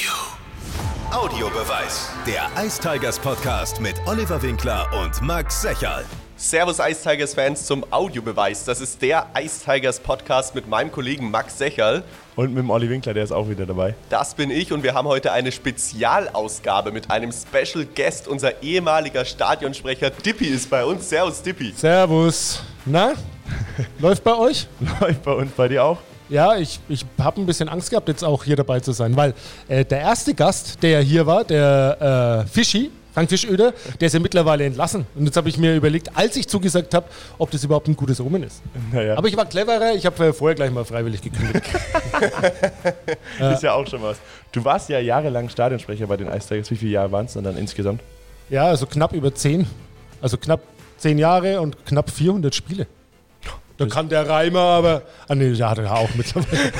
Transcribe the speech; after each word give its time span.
you. 0.00 0.10
Audiobeweis. 1.12 2.10
Der 2.26 2.48
Ice 2.64 2.80
Tigers 2.80 3.18
Podcast 3.18 3.80
mit 3.80 3.94
Oliver 4.06 4.40
Winkler 4.42 4.88
und 5.02 5.20
Max 5.22 5.62
Secherl. 5.62 6.04
Servus 6.36 6.78
Ice 6.78 7.02
Tigers 7.02 7.34
Fans 7.34 7.66
zum 7.66 7.84
Audiobeweis. 7.90 8.64
Das 8.64 8.80
ist 8.80 9.02
der 9.02 9.26
Ice 9.36 9.64
Tigers 9.64 9.98
Podcast 9.98 10.54
mit 10.54 10.68
meinem 10.68 10.92
Kollegen 10.92 11.30
Max 11.30 11.58
Secherl. 11.58 12.04
Und 12.36 12.54
mit 12.54 12.58
dem 12.58 12.70
Olli 12.70 12.88
Winkler, 12.88 13.14
der 13.14 13.24
ist 13.24 13.32
auch 13.32 13.48
wieder 13.48 13.66
dabei. 13.66 13.94
Das 14.08 14.34
bin 14.34 14.50
ich 14.50 14.72
und 14.72 14.82
wir 14.84 14.94
haben 14.94 15.08
heute 15.08 15.32
eine 15.32 15.50
Spezialausgabe 15.50 16.92
mit 16.92 17.10
einem 17.10 17.32
Special 17.32 17.84
Guest. 17.84 18.28
Unser 18.28 18.62
ehemaliger 18.62 19.24
Stadionsprecher 19.24 20.10
Dippy 20.10 20.46
ist 20.46 20.70
bei 20.70 20.84
uns. 20.84 21.08
Servus 21.08 21.42
Dippy. 21.42 21.72
Servus. 21.74 22.62
Na, 22.84 23.14
läuft 23.98 24.22
bei 24.22 24.34
euch? 24.34 24.68
Läuft 25.00 25.24
bei 25.24 25.32
uns, 25.32 25.50
bei 25.52 25.68
dir 25.68 25.82
auch? 25.82 25.98
Ja, 26.28 26.56
ich, 26.56 26.80
ich 26.88 27.06
habe 27.18 27.40
ein 27.40 27.46
bisschen 27.46 27.68
Angst 27.68 27.90
gehabt, 27.90 28.08
jetzt 28.08 28.22
auch 28.22 28.44
hier 28.44 28.56
dabei 28.56 28.80
zu 28.80 28.92
sein, 28.92 29.16
weil 29.16 29.34
äh, 29.68 29.84
der 29.84 30.00
erste 30.00 30.34
Gast, 30.34 30.82
der 30.82 31.00
hier 31.00 31.26
war, 31.26 31.44
der 31.44 32.44
äh, 32.44 32.48
Fischi, 32.48 32.90
Frank 33.14 33.30
Fischöder, 33.30 33.72
der 33.98 34.06
ist 34.06 34.12
ja 34.12 34.20
mittlerweile 34.20 34.64
entlassen. 34.64 35.06
Und 35.16 35.24
jetzt 35.24 35.36
habe 35.36 35.48
ich 35.48 35.58
mir 35.58 35.74
überlegt, 35.74 36.16
als 36.16 36.36
ich 36.36 36.46
zugesagt 36.46 36.94
habe, 36.94 37.06
ob 37.38 37.50
das 37.50 37.64
überhaupt 37.64 37.88
ein 37.88 37.96
gutes 37.96 38.20
Omen 38.20 38.42
ist. 38.42 38.62
Naja. 38.92 39.16
Aber 39.16 39.26
ich 39.26 39.36
war 39.36 39.46
cleverer, 39.46 39.94
ich 39.94 40.06
habe 40.06 40.32
vorher 40.32 40.54
gleich 40.54 40.70
mal 40.70 40.84
freiwillig 40.84 41.22
gekündigt. 41.22 41.64
ist 43.52 43.62
ja 43.62 43.72
auch 43.72 43.86
schon 43.86 44.02
was. 44.02 44.18
Du 44.52 44.64
warst 44.64 44.88
ja 44.88 45.00
jahrelang 45.00 45.48
Stadionsprecher 45.48 46.06
bei 46.06 46.16
den 46.16 46.28
Ice 46.28 46.46
Tigers. 46.48 46.70
Wie 46.70 46.76
viele 46.76 46.92
Jahre 46.92 47.10
waren 47.10 47.26
es 47.26 47.32
denn 47.32 47.44
dann 47.44 47.56
insgesamt? 47.56 48.02
ja, 48.50 48.66
also 48.66 48.86
knapp 48.86 49.12
über 49.12 49.34
zehn. 49.34 49.66
Also 50.20 50.36
knapp 50.36 50.60
zehn 50.98 51.18
Jahre 51.18 51.60
und 51.60 51.84
knapp 51.86 52.10
400 52.10 52.54
Spiele. 52.54 52.86
Da 53.78 53.86
kann 53.86 54.08
der 54.08 54.28
Reimer 54.28 54.60
aber. 54.60 55.02
Ah, 55.28 55.34
nee, 55.34 55.52
der 55.52 55.70
hat 55.70 55.78
er 55.78 55.92
auch 55.94 56.08
mittlerweile. 56.14 56.72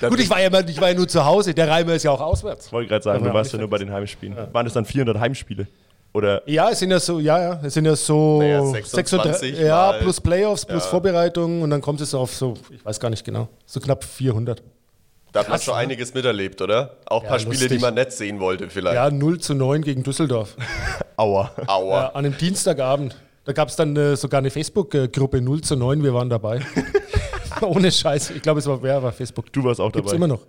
Gut, 0.10 0.20
ich 0.20 0.28
war, 0.30 0.40
ja, 0.40 0.50
mal- 0.50 0.68
ich 0.68 0.80
war 0.80 0.88
ja 0.88 0.94
nur 0.94 1.08
zu 1.08 1.24
Hause. 1.24 1.54
Der 1.54 1.68
Reimer 1.68 1.94
ist 1.94 2.02
ja 2.02 2.10
auch 2.10 2.20
auswärts. 2.20 2.66
Ich 2.66 2.72
wollte 2.72 2.88
gerade 2.88 3.02
sagen, 3.04 3.24
du 3.24 3.32
warst 3.32 3.52
ja 3.52 3.58
nur 3.58 3.70
bei 3.70 3.78
den 3.78 3.90
Heimspielen. 3.92 4.36
Waren 4.52 4.64
das 4.66 4.74
dann 4.74 4.84
400 4.84 5.18
Heimspiele? 5.18 5.66
Oder 6.12 6.42
Ja, 6.48 6.70
es 6.70 6.78
sind 6.78 6.90
ja 6.90 6.98
so, 7.00 7.18
ja, 7.20 7.38
ja, 7.40 7.60
es 7.62 7.74
sind 7.74 7.84
ja 7.84 7.94
so 7.94 8.38
Naja, 8.40 8.64
26 8.64 8.92
36 8.94 9.58
ja, 9.60 9.76
mal- 9.92 9.98
plus 10.00 10.20
Playoffs, 10.20 10.64
plus 10.64 10.84
Ja. 10.84 10.90
Vorbereitung 10.90 11.62
und 11.62 11.70
dann 11.70 11.80
kommt 11.82 12.00
es 12.00 12.14
auf 12.14 12.34
so, 12.34 12.54
ich 12.70 12.84
weiß 12.84 12.98
gar 12.98 13.10
nicht 13.10 13.24
genau, 13.24 13.48
so 13.66 13.78
knapp 13.78 14.02
400. 14.04 14.62
Da 15.32 15.40
hat 15.40 15.50
man 15.50 15.60
schon 15.60 15.74
einiges 15.74 16.14
miterlebt, 16.14 16.62
oder? 16.62 16.96
Auch 17.04 17.20
ein 17.20 17.24
Ja, 17.24 17.28
paar 17.30 17.38
Spiele, 17.38 17.52
lustig. 17.56 17.72
die 17.72 17.78
man 17.78 17.94
nicht 17.94 18.12
sehen 18.12 18.40
wollte 18.40 18.70
vielleicht. 18.70 18.94
Ja, 18.94 19.10
0 19.10 19.38
zu 19.40 19.54
9 19.54 19.82
gegen 19.82 20.02
Düsseldorf. 20.02 20.56
Aua. 21.16 21.50
Aua. 21.66 22.00
Ja, 22.00 22.06
an 22.08 22.24
einem 22.24 22.36
Dienstagabend. 22.38 23.14
Da 23.48 23.54
gab 23.54 23.70
es 23.70 23.76
dann 23.76 23.96
äh, 23.96 24.14
sogar 24.14 24.38
eine 24.40 24.50
Facebook-Gruppe 24.50 25.40
0 25.40 25.62
zu 25.62 25.74
9, 25.74 26.02
wir 26.02 26.12
waren 26.12 26.28
dabei. 26.28 26.60
Ohne 27.62 27.90
Scheiß. 27.90 28.28
Ich 28.32 28.42
glaube, 28.42 28.60
es 28.60 28.66
war, 28.66 28.82
wer 28.82 29.02
war 29.02 29.10
Facebook? 29.10 29.50
Du 29.54 29.64
warst 29.64 29.80
auch 29.80 29.90
Gibt's 29.90 30.08
dabei. 30.10 30.16
immer 30.16 30.26
noch. 30.28 30.40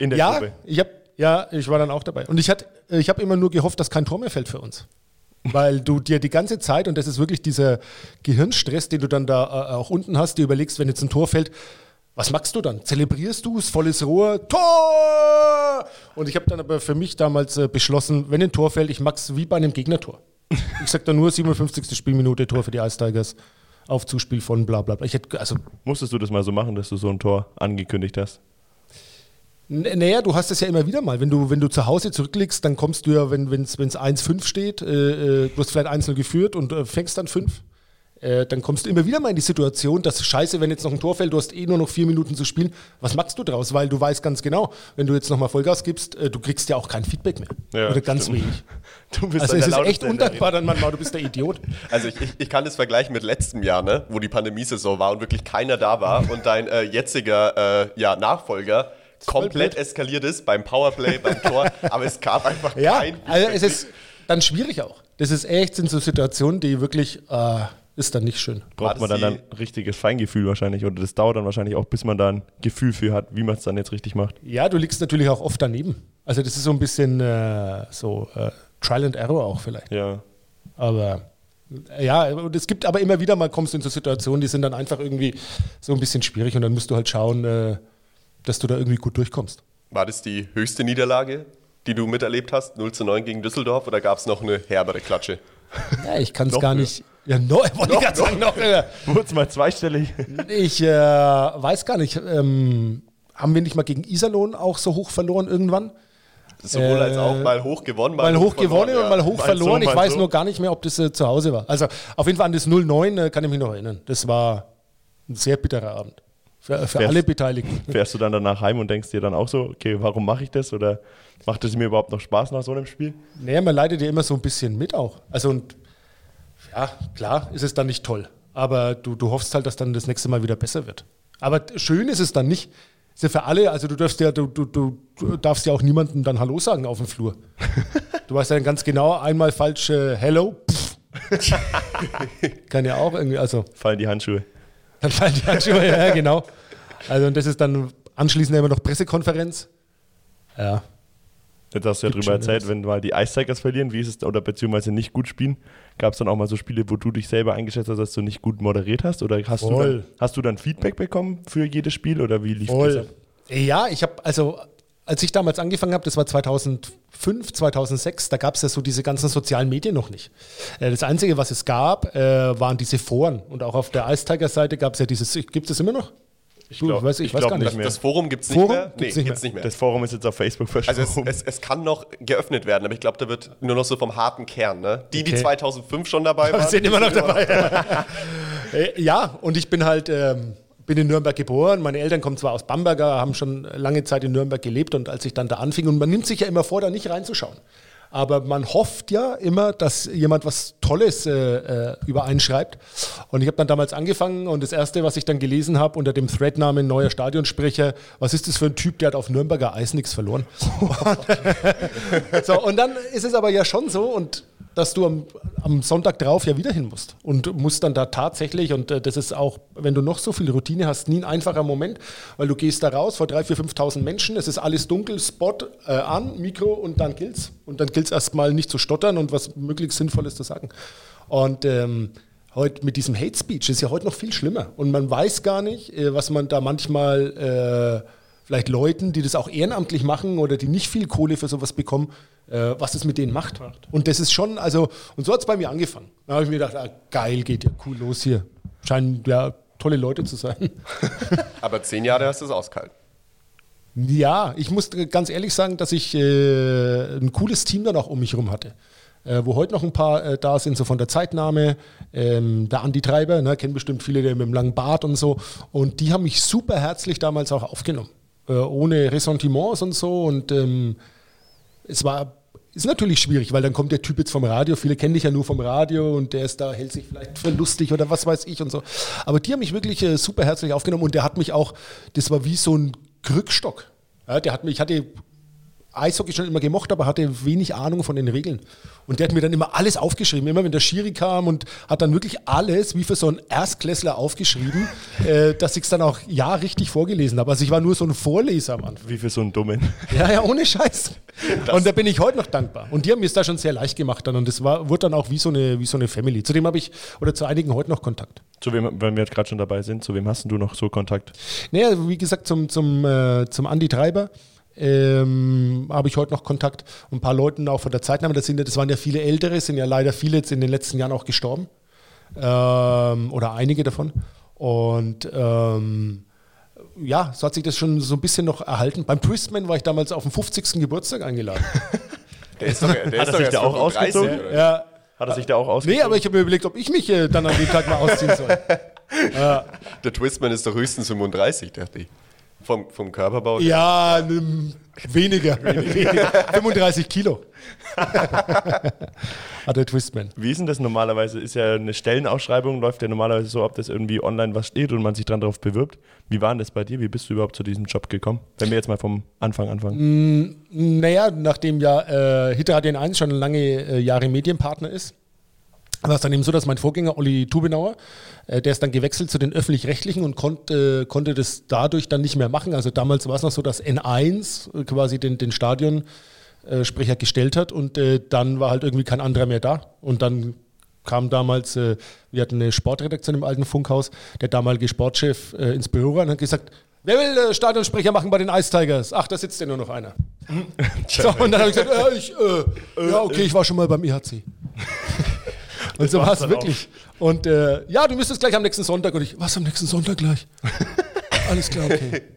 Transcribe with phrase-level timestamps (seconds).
[0.00, 0.52] In der Ja, Gruppe.
[0.64, 2.26] ich hab, ja, ich war dann auch dabei.
[2.26, 4.88] Und ich, hat- ich habe immer nur gehofft, dass kein Tor mehr fällt für uns.
[5.44, 7.78] Weil du dir die ganze Zeit, und das ist wirklich dieser
[8.24, 11.28] Gehirnstress, den du dann da äh, auch unten hast, dir überlegst, wenn jetzt ein Tor
[11.28, 11.52] fällt,
[12.16, 12.84] was machst du dann?
[12.84, 15.84] Zelebrierst du es, volles Rohr, Tor!
[16.16, 18.98] Und ich habe dann aber für mich damals äh, beschlossen, wenn ein Tor fällt, ich
[18.98, 20.20] mag's wie bei einem Gegnertor.
[20.50, 21.96] Ich sag dann nur 57.
[21.96, 23.36] Spielminute Tor für die Ice Tigers
[23.88, 25.04] auf Zuspiel von bla bla bla.
[25.06, 28.16] Ich hätte, also Musstest du das mal so machen, dass du so ein Tor angekündigt
[28.16, 28.40] hast?
[29.68, 31.20] N- Naja, du hast es ja immer wieder mal.
[31.20, 34.82] Wenn du, wenn du zu Hause zurückliegst, dann kommst du ja, wenn es 1-5 steht,
[34.82, 37.62] äh, äh, du hast vielleicht 1-0 geführt und äh, fängst dann 5.
[38.24, 40.92] Äh, dann kommst du immer wieder mal in die Situation, dass scheiße, wenn jetzt noch
[40.92, 42.72] ein Tor fällt, du hast eh nur noch vier Minuten zu spielen.
[43.02, 43.74] Was machst du draus?
[43.74, 46.76] Weil du weißt ganz genau, wenn du jetzt nochmal Vollgas gibst, äh, du kriegst ja
[46.76, 47.48] auch kein Feedback mehr.
[47.74, 48.42] Ja, Oder ganz stimmt.
[48.42, 48.62] wenig.
[49.20, 51.60] Du bist Also es ist echt undankbar dann manchmal, du bist der Idiot.
[51.90, 54.06] Also ich, ich, ich kann das vergleichen mit letztem Jahr, ne?
[54.08, 58.16] wo die Pandemiesaison war und wirklich keiner da war und dein äh, jetziger äh, ja,
[58.16, 58.90] Nachfolger
[59.26, 63.62] komplett eskaliert ist beim Powerplay, beim Tor, aber es gab einfach Ja, kein also es
[63.62, 63.86] ist
[64.26, 65.02] dann schwierig auch.
[65.18, 67.60] Das ist echt, sind so Situationen, die wirklich, äh,
[67.96, 68.62] ist dann nicht schön.
[68.76, 70.84] Braucht man dann ein richtiges Feingefühl wahrscheinlich.
[70.84, 73.56] Oder das dauert dann wahrscheinlich auch, bis man da ein Gefühl für hat, wie man
[73.56, 74.36] es dann jetzt richtig macht.
[74.42, 76.02] Ja, du liegst natürlich auch oft daneben.
[76.24, 78.50] Also das ist so ein bisschen äh, so äh,
[78.80, 79.92] Trial and Error auch vielleicht.
[79.92, 80.22] Ja.
[80.76, 81.30] Aber
[81.98, 84.62] ja, und es gibt aber immer wieder mal kommst du in so Situationen, die sind
[84.62, 85.34] dann einfach irgendwie
[85.80, 87.76] so ein bisschen schwierig und dann musst du halt schauen, äh,
[88.42, 89.62] dass du da irgendwie gut durchkommst.
[89.90, 91.46] War das die höchste Niederlage,
[91.86, 92.76] die du miterlebt hast?
[92.76, 95.38] 0 zu 9 gegen Düsseldorf oder gab es noch eine herbere Klatsche?
[96.04, 97.04] Ja, ich kann es gar nicht.
[97.26, 98.84] Ja, no, wollte ich gerade sagen, noch höher.
[99.06, 100.12] Wurde es mal zweistellig?
[100.48, 103.02] Ich äh, weiß gar nicht, ähm,
[103.34, 105.90] haben wir nicht mal gegen Iserlohn auch so hoch verloren irgendwann?
[106.62, 109.44] Sowohl als Äh, auch mal hoch gewonnen, Mal hoch gewonnen verloren, und mal hoch Mal
[109.44, 109.82] verloren.
[109.82, 110.18] so, ich mal weiß so.
[110.18, 111.64] nur gar nicht mehr, ob das äh, zu Hause war.
[111.68, 111.86] Also
[112.16, 114.00] auf jeden Fall an das 0-9 äh, kann ich mich noch erinnern.
[114.06, 114.66] Das war
[115.28, 116.22] ein sehr bitterer Abend.
[116.60, 117.80] Für, für Wär's- alle Beteiligten.
[117.90, 120.50] Fährst du dann danach heim und denkst dir dann auch so, okay, warum mache ich
[120.50, 120.72] das?
[120.72, 121.00] Oder
[121.44, 123.12] macht es mir überhaupt noch Spaß nach so einem Spiel?
[123.42, 125.20] Naja, man leidet ja immer so ein bisschen mit auch.
[125.30, 125.76] Also und
[126.74, 128.28] ja, klar ist es dann nicht toll.
[128.52, 131.04] Aber du, du hoffst halt, dass dann das nächste Mal wieder besser wird.
[131.40, 132.70] Aber schön ist es dann nicht.
[133.14, 136.24] Ist ja für alle, also du darfst ja, du, du, du, darfst ja auch niemandem
[136.24, 137.36] dann Hallo sagen auf dem Flur.
[138.26, 140.56] Du weißt ja dann ganz genau, einmal falsch äh, Hello.
[142.70, 144.42] Kann ja auch irgendwie, also Fallen die Handschuhe.
[145.00, 146.42] dann fallen die Handschuhe, ja, genau.
[147.10, 149.68] Also und das ist dann anschließend immer noch Pressekonferenz.
[150.56, 150.82] Ja.
[151.74, 154.24] Jetzt hast du ja drüber erzählt, wenn mal die Ice Tigers verlieren, wie ist es,
[154.24, 155.58] oder beziehungsweise nicht gut spielen,
[155.98, 158.22] gab es dann auch mal so Spiele, wo du dich selber eingeschätzt hast, dass du
[158.22, 159.22] nicht gut moderiert hast?
[159.22, 159.92] Oder hast, du Voll.
[159.98, 162.98] dann, hast du dann Feedback bekommen für jedes Spiel oder wie lief das Voll.
[162.98, 163.06] ab?
[163.50, 164.58] Ja, ich habe, also
[165.06, 169.02] als ich damals angefangen habe, das war 2005, 2006, da gab es ja so diese
[169.02, 170.30] ganzen sozialen Medien noch nicht.
[170.80, 173.40] Äh, Das Einzige, was es gab, äh, waren diese Foren.
[173.48, 176.12] Und auch auf der Ice Tigers Seite gab es ja dieses, gibt es immer noch?
[176.70, 177.72] Ich, glaub- weiß, ich, ich weiß glaub gar nicht nicht.
[177.72, 177.84] Das, mehr.
[177.86, 178.92] das Forum gibt es nicht mehr.
[178.96, 179.62] gibt's nicht gibt's nicht mehr.
[179.62, 181.28] Das Forum ist jetzt auf Facebook also verschoben.
[181.28, 183.96] es, es, es kann noch geöffnet werden, aber ich glaube, da wird nur noch so
[183.96, 184.80] vom harten Kern.
[184.80, 185.04] Ne?
[185.12, 185.42] Die, die Okay.
[185.42, 188.04] 2005 schon dabei waren, sind immer die noch dabei.
[188.72, 191.80] Äh, ja, und ich bin halt, ähm, bin in Nürnberg geboren.
[191.80, 195.24] Meine Eltern kommen zwar aus Bamberger, haben schon lange Zeit in Nürnberg gelebt und als
[195.24, 197.56] ich dann da anfing, und man nimmt sich ja immer vor, da nicht reinzuschauen.
[198.14, 202.40] Aber man hofft ja immer, dass jemand was Tolles äh, äh, über einen.
[203.30, 206.12] Und ich habe dann damals angefangen und das Erste, was ich dann gelesen habe unter
[206.12, 209.94] dem Threadnamen neuer Stadionsprecher, was ist das für ein Typ, der hat auf Nürnberger Eis
[209.94, 210.46] nichts verloren.
[212.44, 214.44] so, und dann ist es aber ja schon so und
[214.74, 215.26] dass du am,
[215.62, 219.16] am, Sonntag drauf ja wieder hin musst und musst dann da tatsächlich, und äh, das
[219.16, 221.98] ist auch, wenn du noch so viel Routine hast, nie ein einfacher Moment,
[222.36, 225.58] weil du gehst da raus vor 3.000, 4.000, 5.000 Menschen, es ist alles dunkel, Spot
[225.86, 227.52] äh, an, Mikro und dann gilt's.
[227.66, 230.68] Und dann gilt es erstmal nicht zu stottern und was möglichst Sinnvolles zu sagen.
[231.28, 232.10] Und ähm,
[232.54, 234.72] heute mit diesem Hate Speech ist ja heute noch viel schlimmer.
[234.76, 238.08] Und man weiß gar nicht, äh, was man da manchmal äh,
[238.44, 242.12] vielleicht Leuten, die das auch ehrenamtlich machen oder die nicht viel Kohle für sowas bekommen,
[242.48, 243.60] äh, was das mit denen macht.
[243.90, 246.10] Und das ist schon, also, und so hat es bei mir angefangen.
[246.26, 248.44] Da habe ich mir gedacht, ah, geil, geht ja cool los hier.
[248.86, 250.70] Scheinen ja tolle Leute zu sein.
[251.60, 252.94] Aber zehn Jahre hast du es ausgehalten.
[253.96, 258.18] Ja, ich muss ganz ehrlich sagen, dass ich äh, ein cooles Team dann auch um
[258.18, 258.74] mich herum hatte.
[259.24, 261.76] Äh, wo heute noch ein paar äh, da sind, so von der Zeitnahme.
[262.12, 265.38] Ähm, der Andi Treiber, ne, kennen bestimmt viele der mit dem langen Bart und so.
[265.72, 268.10] Und die haben mich super herzlich damals auch aufgenommen.
[268.48, 270.24] Äh, ohne Ressentiments und so.
[270.24, 270.96] Und ähm,
[271.86, 272.36] es war
[272.74, 274.74] ist natürlich schwierig, weil dann kommt der Typ jetzt vom Radio.
[274.74, 277.50] Viele kennen dich ja nur vom Radio und der ist da, hält sich vielleicht für
[277.50, 278.82] lustig oder was weiß ich und so.
[279.26, 281.74] Aber die haben mich wirklich äh, super herzlich aufgenommen und der hat mich auch,
[282.14, 283.90] das war wie so ein Krückstock.
[284.26, 285.06] Ja, der hat mich, ich hatte
[285.94, 288.60] Eishockey schon immer gemocht, aber hatte wenig Ahnung von den Regeln.
[289.06, 290.48] Und der hat mir dann immer alles aufgeschrieben.
[290.48, 294.16] Immer wenn der Schiri kam und hat dann wirklich alles wie für so einen Erstklässler
[294.16, 294.88] aufgeschrieben,
[295.26, 297.50] äh, dass ich es dann auch ja richtig vorgelesen habe.
[297.50, 299.08] Also ich war nur so ein Vorleser am Anfang.
[299.08, 299.80] Wie für so einen Dummen.
[300.14, 301.12] Ja, ja, ohne Scheiß.
[301.66, 302.86] Das und da bin ich heute noch dankbar.
[302.90, 304.36] Und die haben mir es da schon sehr leicht gemacht dann.
[304.36, 306.42] Und das war, wurde dann auch wie so eine, wie so eine Family.
[306.42, 308.42] Zudem habe ich, oder zu einigen heute noch Kontakt.
[308.60, 310.88] Zu wem, wenn wir jetzt gerade schon dabei sind, zu wem hast du noch so
[310.88, 311.32] Kontakt?
[311.72, 314.30] Naja, wie gesagt, zum, zum, äh, zum Andi Treiber
[314.76, 316.84] ähm, habe ich heute noch Kontakt.
[317.10, 319.60] Und ein paar Leuten auch von der Zeitnahme, das, sind, das waren ja viele Ältere,
[319.60, 321.68] sind ja leider viele jetzt in den letzten Jahren auch gestorben.
[322.36, 324.12] Ähm, oder einige davon.
[324.54, 326.24] Und ähm,
[327.02, 329.04] ja, so hat sich das schon so ein bisschen noch erhalten.
[329.04, 330.80] Beim Twistman war ich damals auf dem 50.
[330.80, 331.64] Geburtstag eingeladen.
[332.60, 334.40] der ist doch, der Hat ist er sich da auch ausgezogen?
[334.52, 334.84] Ja.
[335.18, 335.98] Hat er sich da auch ausgezogen?
[335.98, 337.96] Nee, aber ich habe mir überlegt, ob ich mich äh, dann an dem Tag mal
[337.96, 338.48] ausziehen soll.
[339.34, 339.64] ja.
[340.02, 342.08] Der Twistman ist doch höchstens 35, dachte ich.
[342.64, 343.60] Vom, vom Körperbau?
[343.60, 344.72] Ja, ne,
[345.08, 345.62] weniger.
[345.62, 346.26] weniger.
[346.52, 347.44] 35 Kilo.
[347.96, 350.30] Hat der Twistman.
[350.36, 351.40] Wie ist denn das normalerweise?
[351.40, 355.02] Ist ja eine Stellenausschreibung, läuft ja normalerweise so, ob das irgendwie online was steht und
[355.02, 355.98] man sich dann darauf bewirbt.
[356.28, 357.00] Wie war denn das bei dir?
[357.00, 358.40] Wie bist du überhaupt zu diesem Job gekommen?
[358.58, 360.48] Wenn wir jetzt mal vom Anfang anfangen.
[360.70, 365.14] Mm, naja, nachdem ja äh, Hitter ADN1 schon lange äh, Jahre Medienpartner ist,
[366.08, 367.96] war es dann eben so, dass mein Vorgänger Olli Tubenauer,
[368.46, 372.20] äh, der ist dann gewechselt zu den öffentlich-rechtlichen und konnte, äh, konnte das dadurch dann
[372.20, 372.74] nicht mehr machen.
[372.74, 377.72] Also damals war es noch so, dass N1 äh, quasi den, den Stadionsprecher gestellt hat
[377.72, 379.80] und äh, dann war halt irgendwie kein anderer mehr da.
[380.00, 380.54] Und dann
[381.04, 381.96] kam damals, äh,
[382.30, 384.10] wir hatten eine Sportredaktion im alten Funkhaus,
[384.40, 386.70] der damalige Sportchef äh, ins Büro rein und hat gesagt,
[387.06, 389.12] Wer will Stadionsprecher machen bei den Ice Tigers?
[389.12, 390.14] Ach, da sitzt ja nur noch einer.
[391.06, 394.02] so, und dann habe ich gesagt, ja, ich, ja, okay, ich war schon mal beim
[394.02, 394.42] IHC.
[395.98, 396.88] Und so war es wirklich.
[397.18, 397.28] Auch.
[397.28, 399.14] Und äh, ja, du müsstest gleich am nächsten Sonntag.
[399.14, 400.46] Und ich, was am nächsten Sonntag gleich?
[401.50, 402.22] Alles klar, okay.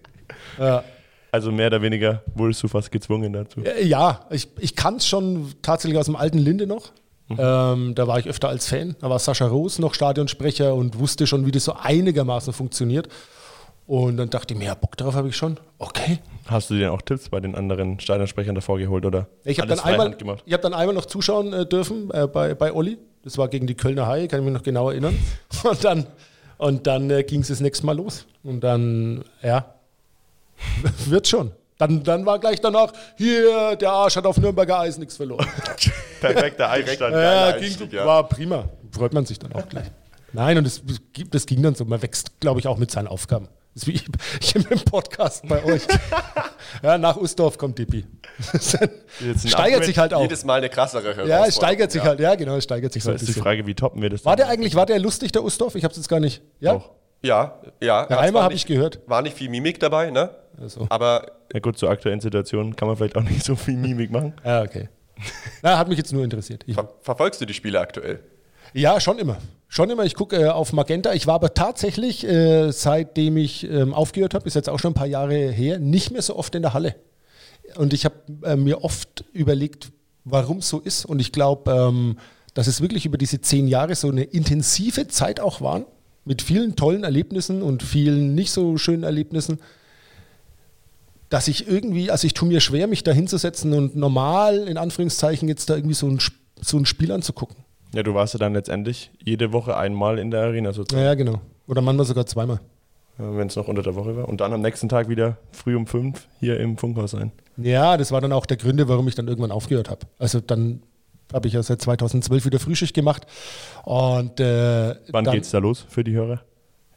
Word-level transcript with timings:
Ja. 0.59 0.83
Also 1.31 1.51
mehr 1.51 1.67
oder 1.67 1.83
weniger 1.83 2.23
wurdest 2.33 2.63
du 2.63 2.67
fast 2.67 2.91
gezwungen 2.91 3.31
dazu. 3.31 3.61
Ja, 3.83 4.25
ich, 4.31 4.47
ich 4.59 4.75
kann 4.75 4.95
es 4.95 5.07
schon 5.07 5.53
tatsächlich 5.61 5.99
aus 5.99 6.07
dem 6.07 6.15
alten 6.15 6.39
Linde 6.39 6.65
noch. 6.65 6.91
Mhm. 7.27 7.37
Ähm, 7.37 7.95
da 7.95 8.07
war 8.07 8.17
ich 8.17 8.27
öfter 8.27 8.49
als 8.49 8.67
Fan. 8.67 8.95
Da 9.01 9.09
war 9.09 9.19
Sascha 9.19 9.45
Roos 9.45 9.77
noch 9.77 9.93
Stadionsprecher 9.93 10.73
und 10.73 10.97
wusste 10.97 11.27
schon, 11.27 11.45
wie 11.45 11.51
das 11.51 11.65
so 11.65 11.73
einigermaßen 11.73 12.53
funktioniert. 12.53 13.09
Und 13.85 14.17
dann 14.17 14.29
dachte 14.29 14.53
ich 14.53 14.59
mir, 14.59 14.65
ja, 14.65 14.75
Bock 14.75 14.97
darauf 14.97 15.15
habe 15.15 15.29
ich 15.29 15.37
schon. 15.37 15.59
Okay. 15.77 16.19
Hast 16.45 16.69
du 16.69 16.75
dir 16.75 16.91
auch 16.91 17.01
Tipps 17.01 17.29
bei 17.29 17.39
den 17.39 17.55
anderen 17.55 17.99
Stadionsprechern 17.99 18.55
davor 18.55 18.77
geholt 18.79 19.05
oder? 19.05 19.27
Ich 19.43 19.59
habe 19.59 19.69
dann, 19.69 19.79
einmal, 19.79 20.15
hab 20.51 20.61
dann 20.61 20.73
einmal 20.73 20.95
noch 20.95 21.05
zuschauen 21.05 21.53
äh, 21.53 21.65
dürfen 21.65 22.09
äh, 22.11 22.27
bei, 22.27 22.53
bei 22.53 22.73
Olli. 22.73 22.97
Das 23.27 23.37
war 23.37 23.49
gegen 23.49 23.67
die 23.67 23.75
Kölner 23.75 24.07
Haie, 24.07 24.29
kann 24.29 24.39
ich 24.39 24.45
mich 24.45 24.53
noch 24.53 24.63
genau 24.63 24.89
erinnern. 24.89 25.19
Und 25.63 25.83
dann, 25.83 26.07
und 26.57 26.87
dann 26.87 27.11
äh, 27.11 27.23
ging 27.23 27.41
es 27.41 27.49
das 27.49 27.59
nächste 27.59 27.85
Mal 27.85 27.97
los. 27.97 28.25
Und 28.41 28.61
dann, 28.61 29.25
ja, 29.43 29.75
wird 31.07 31.27
schon. 31.27 31.51
Dann, 31.77 32.03
dann 32.03 32.25
war 32.25 32.39
gleich 32.39 32.61
danach, 32.61 32.93
hier, 33.17 33.75
der 33.75 33.91
Arsch 33.91 34.15
hat 34.15 34.25
auf 34.25 34.37
Nürnberger 34.37 34.79
Eis 34.79 34.97
nichts 34.97 35.17
verloren. 35.17 35.45
Perfekter 36.21 36.69
Einstand. 36.69 37.13
ja, 37.13 37.51
ging, 37.51 37.89
ja. 37.91 38.05
War 38.05 38.29
prima. 38.29 38.69
Freut 38.91 39.13
man 39.13 39.25
sich 39.25 39.37
dann 39.37 39.51
auch 39.51 39.67
gleich. 39.67 39.91
Nein, 40.31 40.57
und 40.57 40.63
das, 40.63 40.81
das 41.29 41.45
ging 41.45 41.61
dann 41.61 41.75
so. 41.75 41.83
Man 41.83 42.01
wächst, 42.01 42.39
glaube 42.39 42.61
ich, 42.61 42.67
auch 42.67 42.77
mit 42.77 42.91
seinen 42.91 43.07
Aufgaben. 43.07 43.49
Das 43.77 43.83
ist 43.83 43.87
wie 43.87 44.01
ich 44.41 44.55
im 44.55 44.79
Podcast 44.79 45.47
bei 45.47 45.63
euch. 45.63 45.83
ja, 46.81 46.97
nach 46.97 47.15
Ustorf 47.15 47.59
kommt 47.59 47.77
Dippi. 47.77 48.07
steigert 49.45 49.85
sich 49.85 49.99
halt 49.99 50.15
auch. 50.15 50.21
Jedes 50.21 50.43
Mal 50.45 50.55
eine 50.55 50.69
krassere 50.69 51.27
Ja, 51.27 51.45
es 51.45 51.57
steigert 51.57 51.91
sich 51.91 52.01
ja. 52.01 52.07
halt. 52.07 52.19
Ja, 52.19 52.33
genau, 52.33 52.55
es 52.55 52.63
steigert 52.63 52.91
sich 52.91 53.03
so. 53.03 53.11
Das 53.11 53.21
ist 53.21 53.35
die 53.35 53.39
Frage, 53.39 53.67
wie 53.67 53.75
toppen 53.75 54.01
wir 54.01 54.09
das? 54.09 54.25
War 54.25 54.35
der 54.35 54.47
eigentlich, 54.47 54.73
war 54.73 54.87
der 54.87 54.97
lustig, 54.97 55.31
der 55.31 55.43
Ustorf? 55.43 55.75
Ich 55.75 55.83
habe 55.83 55.91
es 55.91 55.97
jetzt 55.97 56.07
gar 56.07 56.19
nicht. 56.19 56.41
Ja? 56.59 56.73
Doch. 56.73 56.89
Ja, 57.21 57.59
ja. 57.79 58.07
ja 58.09 58.19
einmal 58.19 58.41
habe 58.41 58.55
ich 58.55 58.65
gehört. 58.65 58.99
War 59.05 59.21
nicht 59.21 59.37
viel 59.37 59.49
Mimik 59.49 59.79
dabei, 59.79 60.09
ne? 60.09 60.31
Also. 60.59 60.87
Aber. 60.89 61.33
Ja, 61.53 61.59
gut, 61.59 61.77
zur 61.77 61.91
aktuellen 61.91 62.19
Situation 62.19 62.75
kann 62.75 62.87
man 62.87 62.97
vielleicht 62.97 63.15
auch 63.15 63.21
nicht 63.21 63.45
so 63.45 63.55
viel 63.55 63.77
Mimik 63.77 64.09
machen. 64.09 64.33
Ja, 64.43 64.63
okay. 64.63 64.89
Na, 65.61 65.77
hat 65.77 65.87
mich 65.87 65.99
jetzt 65.99 66.11
nur 66.11 66.23
interessiert. 66.23 66.65
Ver 66.67 66.89
verfolgst 67.01 67.41
du 67.41 67.45
die 67.45 67.53
Spiele 67.53 67.79
aktuell? 67.79 68.21
Ja, 68.73 68.99
schon 68.99 69.19
immer. 69.19 69.37
Schon 69.67 69.89
immer. 69.89 70.05
Ich 70.05 70.15
gucke 70.15 70.37
äh, 70.37 70.47
auf 70.47 70.71
Magenta. 70.73 71.13
Ich 71.13 71.27
war 71.27 71.35
aber 71.35 71.53
tatsächlich, 71.53 72.25
äh, 72.25 72.71
seitdem 72.71 73.37
ich 73.37 73.69
ähm, 73.69 73.93
aufgehört 73.93 74.33
habe, 74.33 74.47
ist 74.47 74.53
jetzt 74.55 74.69
auch 74.69 74.79
schon 74.79 74.91
ein 74.91 74.95
paar 74.95 75.07
Jahre 75.07 75.35
her, 75.51 75.79
nicht 75.79 76.11
mehr 76.11 76.21
so 76.21 76.35
oft 76.35 76.55
in 76.55 76.61
der 76.61 76.73
Halle. 76.73 76.95
Und 77.75 77.93
ich 77.93 78.05
habe 78.05 78.15
äh, 78.43 78.55
mir 78.55 78.83
oft 78.83 79.25
überlegt, 79.33 79.91
warum 80.23 80.61
so 80.61 80.79
ist. 80.79 81.05
Und 81.05 81.19
ich 81.19 81.31
glaube, 81.31 81.71
ähm, 81.71 82.17
dass 82.53 82.67
es 82.67 82.81
wirklich 82.81 83.05
über 83.05 83.17
diese 83.17 83.41
zehn 83.41 83.67
Jahre 83.67 83.95
so 83.95 84.09
eine 84.09 84.23
intensive 84.23 85.07
Zeit 85.07 85.39
auch 85.39 85.61
waren, 85.61 85.85
mit 86.23 86.41
vielen 86.41 86.75
tollen 86.75 87.03
Erlebnissen 87.03 87.61
und 87.61 87.83
vielen 87.83 88.35
nicht 88.35 88.51
so 88.51 88.77
schönen 88.77 89.03
Erlebnissen. 89.03 89.59
dass 91.29 91.49
ich 91.49 91.67
irgendwie, 91.67 92.09
also 92.09 92.25
ich 92.25 92.33
tue 92.33 92.47
mir 92.47 92.61
schwer, 92.61 92.87
mich 92.87 93.03
da 93.03 93.11
hinzusetzen 93.11 93.73
und 93.73 93.95
normal, 93.97 94.67
in 94.67 94.77
Anführungszeichen, 94.77 95.49
jetzt 95.49 95.69
da 95.69 95.75
irgendwie 95.75 95.93
so 95.93 96.07
ein, 96.07 96.19
so 96.61 96.77
ein 96.77 96.85
Spiel 96.85 97.11
anzugucken. 97.11 97.57
Ja, 97.93 98.03
du 98.03 98.13
warst 98.13 98.33
ja 98.33 98.39
dann 98.39 98.53
letztendlich 98.53 99.11
jede 99.23 99.53
Woche 99.53 99.77
einmal 99.77 100.19
in 100.19 100.31
der 100.31 100.41
Arena 100.41 100.73
sozusagen. 100.73 101.03
Ja, 101.03 101.09
ja 101.09 101.15
genau. 101.15 101.41
Oder 101.67 101.81
manchmal 101.81 102.05
sogar 102.05 102.25
zweimal. 102.25 102.59
wenn 103.17 103.47
es 103.47 103.55
noch 103.55 103.67
unter 103.67 103.81
der 103.81 103.95
Woche 103.95 104.15
war. 104.15 104.29
Und 104.29 104.41
dann 104.41 104.53
am 104.53 104.61
nächsten 104.61 104.89
Tag 104.89 105.09
wieder 105.09 105.37
früh 105.51 105.75
um 105.75 105.87
fünf 105.87 106.27
hier 106.39 106.59
im 106.59 106.77
Funkhaus 106.77 107.11
sein. 107.11 107.31
Ja, 107.57 107.97
das 107.97 108.11
war 108.11 108.21
dann 108.21 108.31
auch 108.31 108.45
der 108.45 108.57
Gründe, 108.57 108.87
warum 108.87 109.07
ich 109.07 109.15
dann 109.15 109.27
irgendwann 109.27 109.51
aufgehört 109.51 109.89
habe. 109.89 110.01
Also 110.19 110.39
dann 110.39 110.83
habe 111.33 111.47
ich 111.47 111.53
ja 111.55 111.63
seit 111.63 111.81
2012 111.81 112.45
wieder 112.45 112.59
Frühschicht 112.59 112.93
gemacht. 112.93 113.25
Und, 113.83 114.39
äh, 114.39 114.95
Wann 115.11 115.25
dann, 115.25 115.33
geht's 115.33 115.49
da 115.51 115.57
los 115.57 115.85
für 115.89 116.03
die 116.03 116.13
Hörer? 116.13 116.41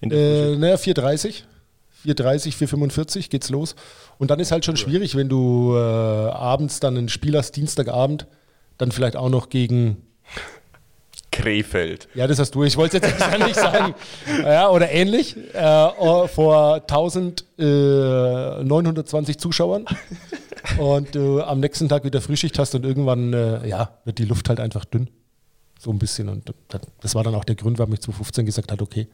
In 0.00 0.10
der 0.10 0.18
Äh, 0.18 0.56
naja, 0.56 0.74
4.30 0.76 1.44
4.30, 2.04 2.56
4.45 2.56 3.28
geht's 3.30 3.50
los. 3.50 3.74
Und 4.18 4.30
dann 4.30 4.40
ist 4.40 4.52
halt 4.52 4.64
schon 4.64 4.76
schwierig, 4.76 5.16
wenn 5.16 5.28
du 5.28 5.74
äh, 5.74 5.78
abends 5.78 6.80
dann 6.80 6.96
ein 6.96 7.08
Spiel 7.08 7.36
hast, 7.36 7.52
Dienstagabend, 7.52 8.26
dann 8.78 8.92
vielleicht 8.92 9.16
auch 9.16 9.28
noch 9.28 9.50
gegen, 9.50 9.98
Krefeld. 11.42 12.08
ja, 12.14 12.26
das 12.26 12.38
hast 12.38 12.54
du, 12.54 12.64
ich 12.64 12.76
wollte 12.76 12.98
es 12.98 13.02
jetzt 13.02 13.12
extra 13.20 13.38
nicht 13.38 13.56
sagen, 13.56 13.94
ja, 14.42 14.68
oder 14.70 14.90
ähnlich, 14.90 15.36
äh, 15.54 15.88
oh, 15.98 16.26
vor 16.26 16.76
1.920 16.86 19.38
Zuschauern 19.38 19.84
und 20.78 21.14
du 21.14 21.42
am 21.42 21.60
nächsten 21.60 21.88
Tag 21.88 22.04
wieder 22.04 22.20
Frühschicht 22.20 22.58
hast 22.58 22.74
und 22.74 22.84
irgendwann, 22.84 23.32
äh, 23.32 23.66
ja, 23.66 23.90
wird 24.04 24.18
die 24.18 24.24
Luft 24.24 24.48
halt 24.48 24.60
einfach 24.60 24.84
dünn. 24.84 25.08
So 25.78 25.90
ein 25.90 25.98
bisschen. 25.98 26.28
Und 26.28 26.52
das- 26.68 26.80
das 27.00 27.14
war 27.14 27.24
dann 27.24 27.34
auch 27.34 27.44
der 27.44 27.56
Grund, 27.56 27.78
warum 27.78 27.92
ich 27.94 28.00
2015 28.00 28.46
gesagt 28.46 28.70
habe, 28.70 28.82
okay, 28.84 29.08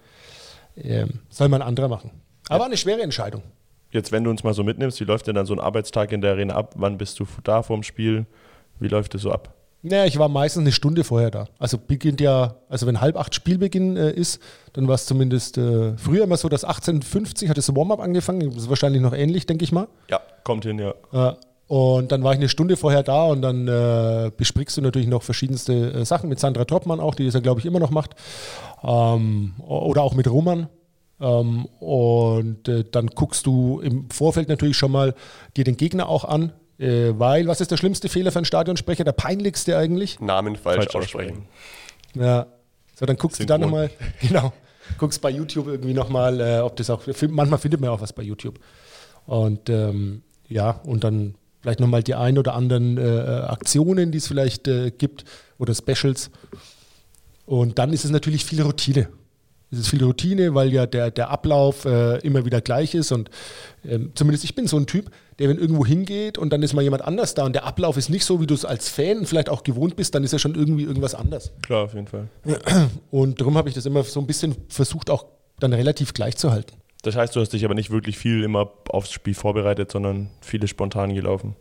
ähm, 0.77 1.21
soll 1.31 1.49
mal 1.49 1.63
ein 1.63 1.69
anderer 1.69 1.89
machen. 1.89 2.11
Aber 2.49 2.65
eine 2.67 2.77
schwere 2.77 3.03
Entscheidung. 3.03 3.43
Jetzt, 3.93 4.11
wenn 4.13 4.25
du 4.25 4.31
uns 4.31 4.43
mal 4.43 4.53
so 4.53 4.65
mitnimmst, 4.65 4.99
wie 5.01 5.05
läuft 5.05 5.27
denn 5.29 5.37
dann 5.37 5.47
so 5.47 5.55
ein 5.55 5.61
Arbeitstag 5.61 6.11
in 6.13 6.21
der 6.21 6.33
Arena 6.33 6.55
ab? 6.55 6.75
Wann 6.77 6.99
bist 6.99 7.19
du 7.21 7.27
da 7.45 7.63
vorm 7.63 7.83
Spiel? 7.85 8.27
Wie 8.81 8.89
läuft 8.89 9.15
es 9.15 9.23
so 9.23 9.31
ab? 9.33 9.55
Naja, 9.89 10.05
ich 10.05 10.19
war 10.19 10.29
meistens 10.29 10.63
eine 10.63 10.73
Stunde 10.73 11.05
vorher 11.05 11.31
da. 11.31 11.47
Also 11.59 11.79
beginnt 11.79 12.21
ja, 12.21 12.57
also 12.69 12.87
wenn 12.87 13.01
halb 13.01 13.17
acht 13.17 13.35
Spielbeginn 13.35 13.97
äh, 13.97 14.11
ist, 14.11 14.41
dann 14.73 14.89
war 14.89 14.97
es 14.97 15.07
zumindest 15.07 15.59
äh, 15.59 15.97
früher 15.97 16.25
immer 16.25 16.37
so, 16.37 16.49
dass 16.49 16.67
18.50 16.67 17.49
hat 17.49 17.57
das 17.57 17.75
Warm-up 17.75 18.01
angefangen. 18.01 18.51
Das 18.51 18.65
ist 18.65 18.69
wahrscheinlich 18.69 19.01
noch 19.01 19.13
ähnlich, 19.13 19.47
denke 19.47 19.65
ich 19.65 19.71
mal. 19.71 19.87
Ja. 20.11 20.21
Kommt 20.43 20.65
hin, 20.65 20.81
ja. 20.81 20.95
Äh, 21.13 21.35
und 21.69 22.11
dann 22.11 22.25
war 22.25 22.33
ich 22.33 22.39
eine 22.39 22.49
Stunde 22.49 22.77
vorher 22.77 23.05
da 23.05 23.27
und 23.27 23.43
dann 23.43 23.69
äh, 23.69 24.31
besprichst 24.37 24.77
du 24.77 24.83
natürlich 24.83 25.09
noch 25.09 25.23
verschiedenste 25.23 25.93
äh, 25.93 26.05
Sachen 26.05 26.29
mit 26.29 26.41
Sandra 26.41 26.65
Troppmann 26.65 27.01
auch, 27.01 27.15
die 27.15 27.25
das 27.25 27.35
ja, 27.35 27.41
glaube 27.41 27.61
ich, 27.61 27.67
immer 27.67 27.81
noch 27.81 27.91
macht. 27.91 28.17
Ähm, 28.83 29.55
oder 29.67 30.03
auch 30.03 30.15
mit 30.15 30.29
Roman. 30.29 30.69
Ähm, 31.21 31.67
und 31.79 32.69
äh, 32.69 32.85
dann 32.91 33.07
guckst 33.09 33.47
du 33.47 33.81
im 33.81 34.11
Vorfeld 34.11 34.49
natürlich 34.49 34.77
schon 34.77 34.93
mal 34.93 35.15
dir 35.57 35.65
den 35.65 35.77
Gegner 35.77 36.09
auch 36.09 36.25
an. 36.25 36.53
Äh, 36.79 37.13
weil, 37.19 37.47
was 37.47 37.61
ist 37.61 37.71
der 37.71 37.77
schlimmste 37.77 38.09
Fehler 38.09 38.33
für 38.33 38.39
einen 38.39 38.45
Stadionsprecher? 38.45 39.05
Der 39.05 39.13
peinlichste 39.13 39.77
eigentlich? 39.77 40.21
Namen 40.21 40.57
falsch, 40.57 40.85
Falsch 40.85 40.95
aussprechen. 40.95 41.47
Ja. 42.15 42.47
So, 42.95 43.05
dann 43.07 43.17
guckst 43.17 43.41
du 43.41 43.47
da 43.47 43.55
Synchron. 43.55 43.71
nochmal, 43.71 43.91
genau, 44.21 44.53
guckst 44.99 45.21
bei 45.21 45.31
YouTube 45.31 45.67
irgendwie 45.67 45.95
nochmal, 45.95 46.41
äh, 46.41 46.61
ob 46.61 46.77
das 46.77 46.89
auch, 46.91 47.03
manchmal 47.29 47.59
findet 47.59 47.81
man 47.81 47.91
auch 47.91 48.01
was 48.01 48.13
bei 48.13 48.23
YouTube. 48.23 48.59
Und 49.27 49.69
ähm, 49.69 50.23
ja, 50.49 50.71
und 50.71 51.05
dann 51.05 51.35
vielleicht 51.61 51.81
nochmal 51.81 52.03
die 52.03 52.15
ein 52.15 52.39
oder 52.39 52.55
anderen 52.55 52.97
äh, 52.97 53.45
Aktionen, 53.49 54.13
die 54.13 54.19
es 54.19 54.29
vielleicht 54.29 54.69
äh, 54.69 54.91
gibt 54.91 55.25
oder 55.59 55.75
Specials. 55.75 56.31
Und 57.45 57.79
dann 57.79 57.93
ist 57.93 58.05
es 58.05 58.11
natürlich 58.11 58.45
viel 58.45 58.63
Routine. 58.63 59.09
Es 59.77 59.83
ist 59.83 59.91
viel 59.91 60.03
Routine, 60.03 60.55
weil 60.55 60.73
ja 60.73 60.87
der, 60.87 61.11
der 61.11 61.31
Ablauf 61.31 61.85
äh, 61.85 62.19
immer 62.19 62.45
wieder 62.45 62.61
gleich 62.61 62.95
ist. 62.95 63.13
Und 63.13 63.31
ähm, 63.85 64.13
zumindest 64.15 64.45
ich 64.45 64.55
bin 64.55 64.67
so 64.67 64.77
ein 64.77 64.87
Typ, 64.87 65.11
der, 65.39 65.49
wenn 65.49 65.59
irgendwo 65.59 65.85
hingeht 65.85 66.39
und 66.39 66.53
dann 66.53 66.63
ist 66.63 66.73
mal 66.73 66.83
jemand 66.83 67.05
anders 67.05 67.35
da 67.35 67.45
und 67.45 67.53
der 67.53 67.65
Ablauf 67.65 67.97
ist 67.97 68.09
nicht 68.09 68.25
so, 68.25 68.41
wie 68.41 68.47
du 68.47 68.55
es 68.55 68.65
als 68.65 68.89
Fan 68.89 69.27
vielleicht 69.27 69.51
auch 69.51 69.63
gewohnt 69.63 69.97
bist, 69.97 70.15
dann 70.15 70.25
ist 70.25 70.33
ja 70.33 70.39
schon 70.39 70.55
irgendwie 70.55 70.85
irgendwas 70.85 71.15
anders. 71.15 71.53
Klar, 71.63 71.85
auf 71.85 71.95
jeden 71.95 72.07
Fall. 72.07 72.29
Und 73.11 73.41
darum 73.41 73.57
habe 73.57 73.69
ich 73.69 73.75
das 73.75 73.85
immer 73.87 74.03
so 74.03 74.21
ein 74.21 74.27
bisschen 74.27 74.57
versucht, 74.69 75.11
auch 75.11 75.27
dann 75.61 75.73
relativ 75.73 76.15
gleich 76.15 76.37
zu 76.37 76.51
halten. 76.51 76.75
Das 77.03 77.17
heißt, 77.17 77.37
du 77.37 77.41
hast 77.41 77.53
dich 77.53 77.65
aber 77.65 77.75
nicht 77.75 77.91
wirklich 77.91 78.19
viel 78.19 78.43
immer 78.43 78.73
aufs 78.89 79.13
Spiel 79.13 79.35
vorbereitet, 79.35 79.93
sondern 79.93 80.31
viele 80.41 80.67
spontan 80.67 81.15
gelaufen. 81.15 81.55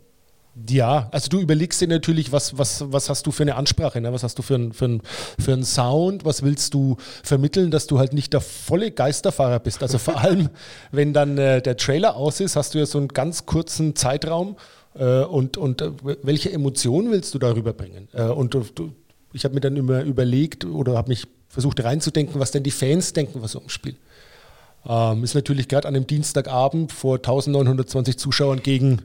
Ja, 0.68 1.08
also 1.12 1.28
du 1.28 1.38
überlegst 1.38 1.82
dir 1.82 1.88
natürlich, 1.88 2.32
was, 2.32 2.56
was, 2.56 2.90
was 2.90 3.10
hast 3.10 3.26
du 3.26 3.30
für 3.30 3.42
eine 3.42 3.56
Ansprache, 3.56 4.00
ne? 4.00 4.10
was 4.12 4.22
hast 4.22 4.38
du 4.38 4.42
für 4.42 4.54
einen 4.54 4.72
für 4.72 4.86
ein, 4.86 5.02
für 5.38 5.52
ein 5.52 5.64
Sound, 5.64 6.24
was 6.24 6.42
willst 6.42 6.72
du 6.72 6.96
vermitteln, 7.22 7.70
dass 7.70 7.86
du 7.86 7.98
halt 7.98 8.14
nicht 8.14 8.32
der 8.32 8.40
volle 8.40 8.90
Geisterfahrer 8.90 9.58
bist. 9.58 9.82
Also 9.82 9.98
vor 9.98 10.18
allem, 10.18 10.48
wenn 10.92 11.12
dann 11.12 11.36
äh, 11.36 11.60
der 11.60 11.76
Trailer 11.76 12.16
aus 12.16 12.40
ist, 12.40 12.56
hast 12.56 12.74
du 12.74 12.78
ja 12.78 12.86
so 12.86 12.96
einen 12.96 13.08
ganz 13.08 13.44
kurzen 13.44 13.96
Zeitraum 13.96 14.56
äh, 14.94 15.20
und, 15.24 15.58
und 15.58 15.82
äh, 15.82 15.90
welche 16.22 16.50
Emotionen 16.50 17.10
willst 17.10 17.34
du 17.34 17.38
darüber 17.38 17.74
bringen? 17.74 18.08
Äh, 18.14 18.22
und 18.22 18.54
du, 18.54 18.64
ich 19.34 19.44
habe 19.44 19.54
mir 19.54 19.60
dann 19.60 19.76
immer 19.76 20.04
überlegt 20.04 20.64
oder 20.64 20.96
habe 20.96 21.10
mich 21.10 21.26
versucht 21.48 21.84
reinzudenken, 21.84 22.40
was 22.40 22.50
denn 22.50 22.62
die 22.62 22.70
Fans 22.70 23.12
denken, 23.12 23.42
was 23.42 23.52
so 23.52 23.60
im 23.60 23.68
Spiel. 23.68 23.96
Ähm, 24.88 25.22
ist 25.22 25.34
natürlich 25.34 25.68
gerade 25.68 25.86
an 25.86 25.94
einem 25.94 26.06
Dienstagabend 26.06 26.92
vor 26.92 27.16
1920 27.16 28.16
Zuschauern 28.16 28.62
gegen 28.62 29.02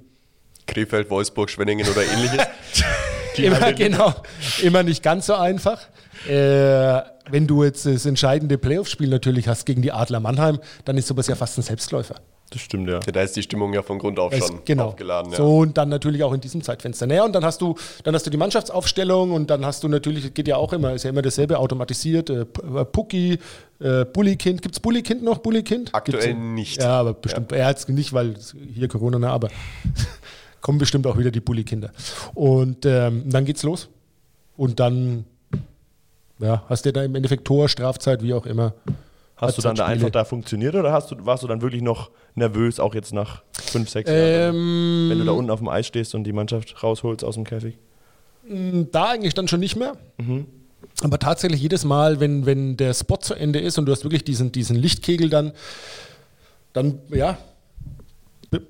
Krefeld, 0.68 1.10
Wolfsburg, 1.10 1.50
Schwenningen 1.50 1.88
oder 1.88 2.04
ähnliches. 2.04 2.46
immer, 3.38 3.74
genau, 3.74 4.14
immer 4.62 4.84
nicht 4.84 5.04
ganz 5.04 5.26
so 5.28 5.36
einfach. 5.36 5.80
Äh, 6.28 7.02
wenn 7.30 7.48
du 7.48 7.64
jetzt 7.64 7.86
das 7.86 8.06
entscheidende 8.06 8.58
Playoff-Spiel 8.58 9.10
natürlich 9.10 9.48
hast 9.48 9.66
gegen 9.66 9.82
die 9.82 9.92
Adler 9.92 10.20
Mannheim, 10.20 10.60
dann 10.86 10.98
ist 10.98 11.08
sowas 11.08 11.28
ja 11.28 11.36
fast 11.36 11.58
ein 11.58 11.62
Selbstläufer. 11.62 12.16
Das 12.52 12.62
stimmt, 12.62 12.90
ja. 12.90 13.00
da 13.00 13.22
ist 13.22 13.38
die 13.38 13.44
Stimmung 13.44 13.72
ja 13.74 13.82
von 13.82 13.98
Grund 13.98 14.20
auf 14.20 14.32
Das- 14.34 14.46
schon 14.48 14.60
genau. 14.66 14.88
aufgeladen. 14.88 15.32
Ja. 15.32 15.38
So 15.38 15.60
und 15.60 15.78
dann 15.78 15.88
natürlich 15.88 16.22
auch 16.22 16.34
in 16.34 16.42
diesem 16.42 16.62
Zeitfenster. 16.62 17.08
Naja, 17.08 17.24
und 17.24 17.32
dann 17.32 17.46
hast 17.46 17.62
du, 17.62 17.76
dann 18.04 18.14
hast 18.14 18.26
du 18.26 18.30
die 18.30 18.36
Mannschaftsaufstellung 18.36 19.32
und 19.32 19.50
dann 19.50 19.66
hast 19.66 19.84
du 19.84 19.88
natürlich, 19.88 20.34
geht 20.34 20.50
ja 20.50 20.58
auch 20.58 20.74
immer, 20.74 20.92
ist 20.94 21.04
ja 21.04 21.12
immer 21.12 21.22
dasselbe 21.22 21.58
automatisiert. 21.58 22.30
Äh, 22.30 22.42
äh, 22.42 22.46
Pucki, 22.92 23.40
äh, 23.80 24.04
Bullikind. 24.04 24.62
Gibt 24.62 24.76
es 24.76 24.82
Bullikind 24.82 25.24
noch? 25.24 25.38
Bullikind? 25.38 25.96
Aktuell 25.96 26.20
Gibt's- 26.34 26.38
nicht. 26.44 26.82
Ja, 26.82 27.00
aber 27.00 27.14
bestimmt. 27.14 27.54
Er 27.54 27.68
hat 27.68 27.78
es 27.78 27.88
nicht, 27.88 28.12
weil 28.12 28.36
hier 28.74 28.90
Corona, 28.90 29.18
ne, 29.18 29.30
aber 29.30 29.48
kommen 30.62 30.78
bestimmt 30.78 31.08
auch 31.08 31.18
wieder 31.18 31.32
die 31.32 31.40
Bulli-Kinder. 31.40 31.92
Und 32.34 32.86
ähm, 32.86 33.24
dann 33.30 33.46
geht's 33.46 33.64
los. 33.64 33.90
Und 34.56 34.80
dann 34.80 35.26
ja, 36.40 36.64
hast 36.68 36.86
du 36.86 36.94
da 36.94 37.04
im 37.04 37.16
Endeffekt 37.16 37.46
Tor, 37.46 37.70
Strafzeit, 37.70 38.24
wie 38.24 38.34
auch 38.34 38.46
immer. 38.46 38.74
Hast 39.38 39.58
du 39.58 39.62
dann 39.64 39.76
da 39.76 39.86
einfach 39.88 40.12
da 40.12 40.24
funktioniert 40.24 40.76
oder 40.76 40.92
hast 40.92 41.10
du, 41.10 41.16
warst 41.26 41.42
du 41.42 41.48
dann 41.48 41.62
wirklich 41.62 41.82
noch 41.82 42.12
nervös, 42.36 42.80
auch 42.80 42.94
jetzt 42.94 43.12
nach 43.12 43.42
fünf, 43.54 43.90
sechs 43.90 44.10
Jahren? 44.10 44.56
Ähm, 44.56 45.08
Wenn 45.10 45.20
du 45.20 45.26
da 45.26 45.32
unten 45.32 45.50
auf 45.50 45.60
dem 45.60 45.68
Eis 45.68 45.88
stehst 45.88 46.14
und 46.14 46.26
die 46.26 46.34
Mannschaft 46.34 46.84
rausholst 46.84 47.24
aus 47.24 47.36
dem 47.36 47.44
Käfig? 47.44 47.78
Da 48.92 49.10
eigentlich 49.10 49.34
dann 49.34 49.48
schon 49.48 49.60
nicht 49.60 49.76
mehr. 49.76 49.98
Mhm. 50.18 50.46
Aber 51.02 51.18
tatsächlich 51.18 51.62
jedes 51.62 51.86
Mal, 51.86 52.20
wenn, 52.20 52.46
wenn 52.46 52.78
der 52.78 52.94
Spot 52.94 53.18
zu 53.18 53.34
Ende 53.34 53.60
ist 53.60 53.80
und 53.80 53.86
du 53.88 53.92
hast 53.92 54.04
wirklich 54.04 54.24
diesen, 54.24 54.52
diesen 54.52 54.76
Lichtkegel 54.76 55.30
dann, 55.30 55.54
dann, 56.74 57.00
ja, 57.10 57.38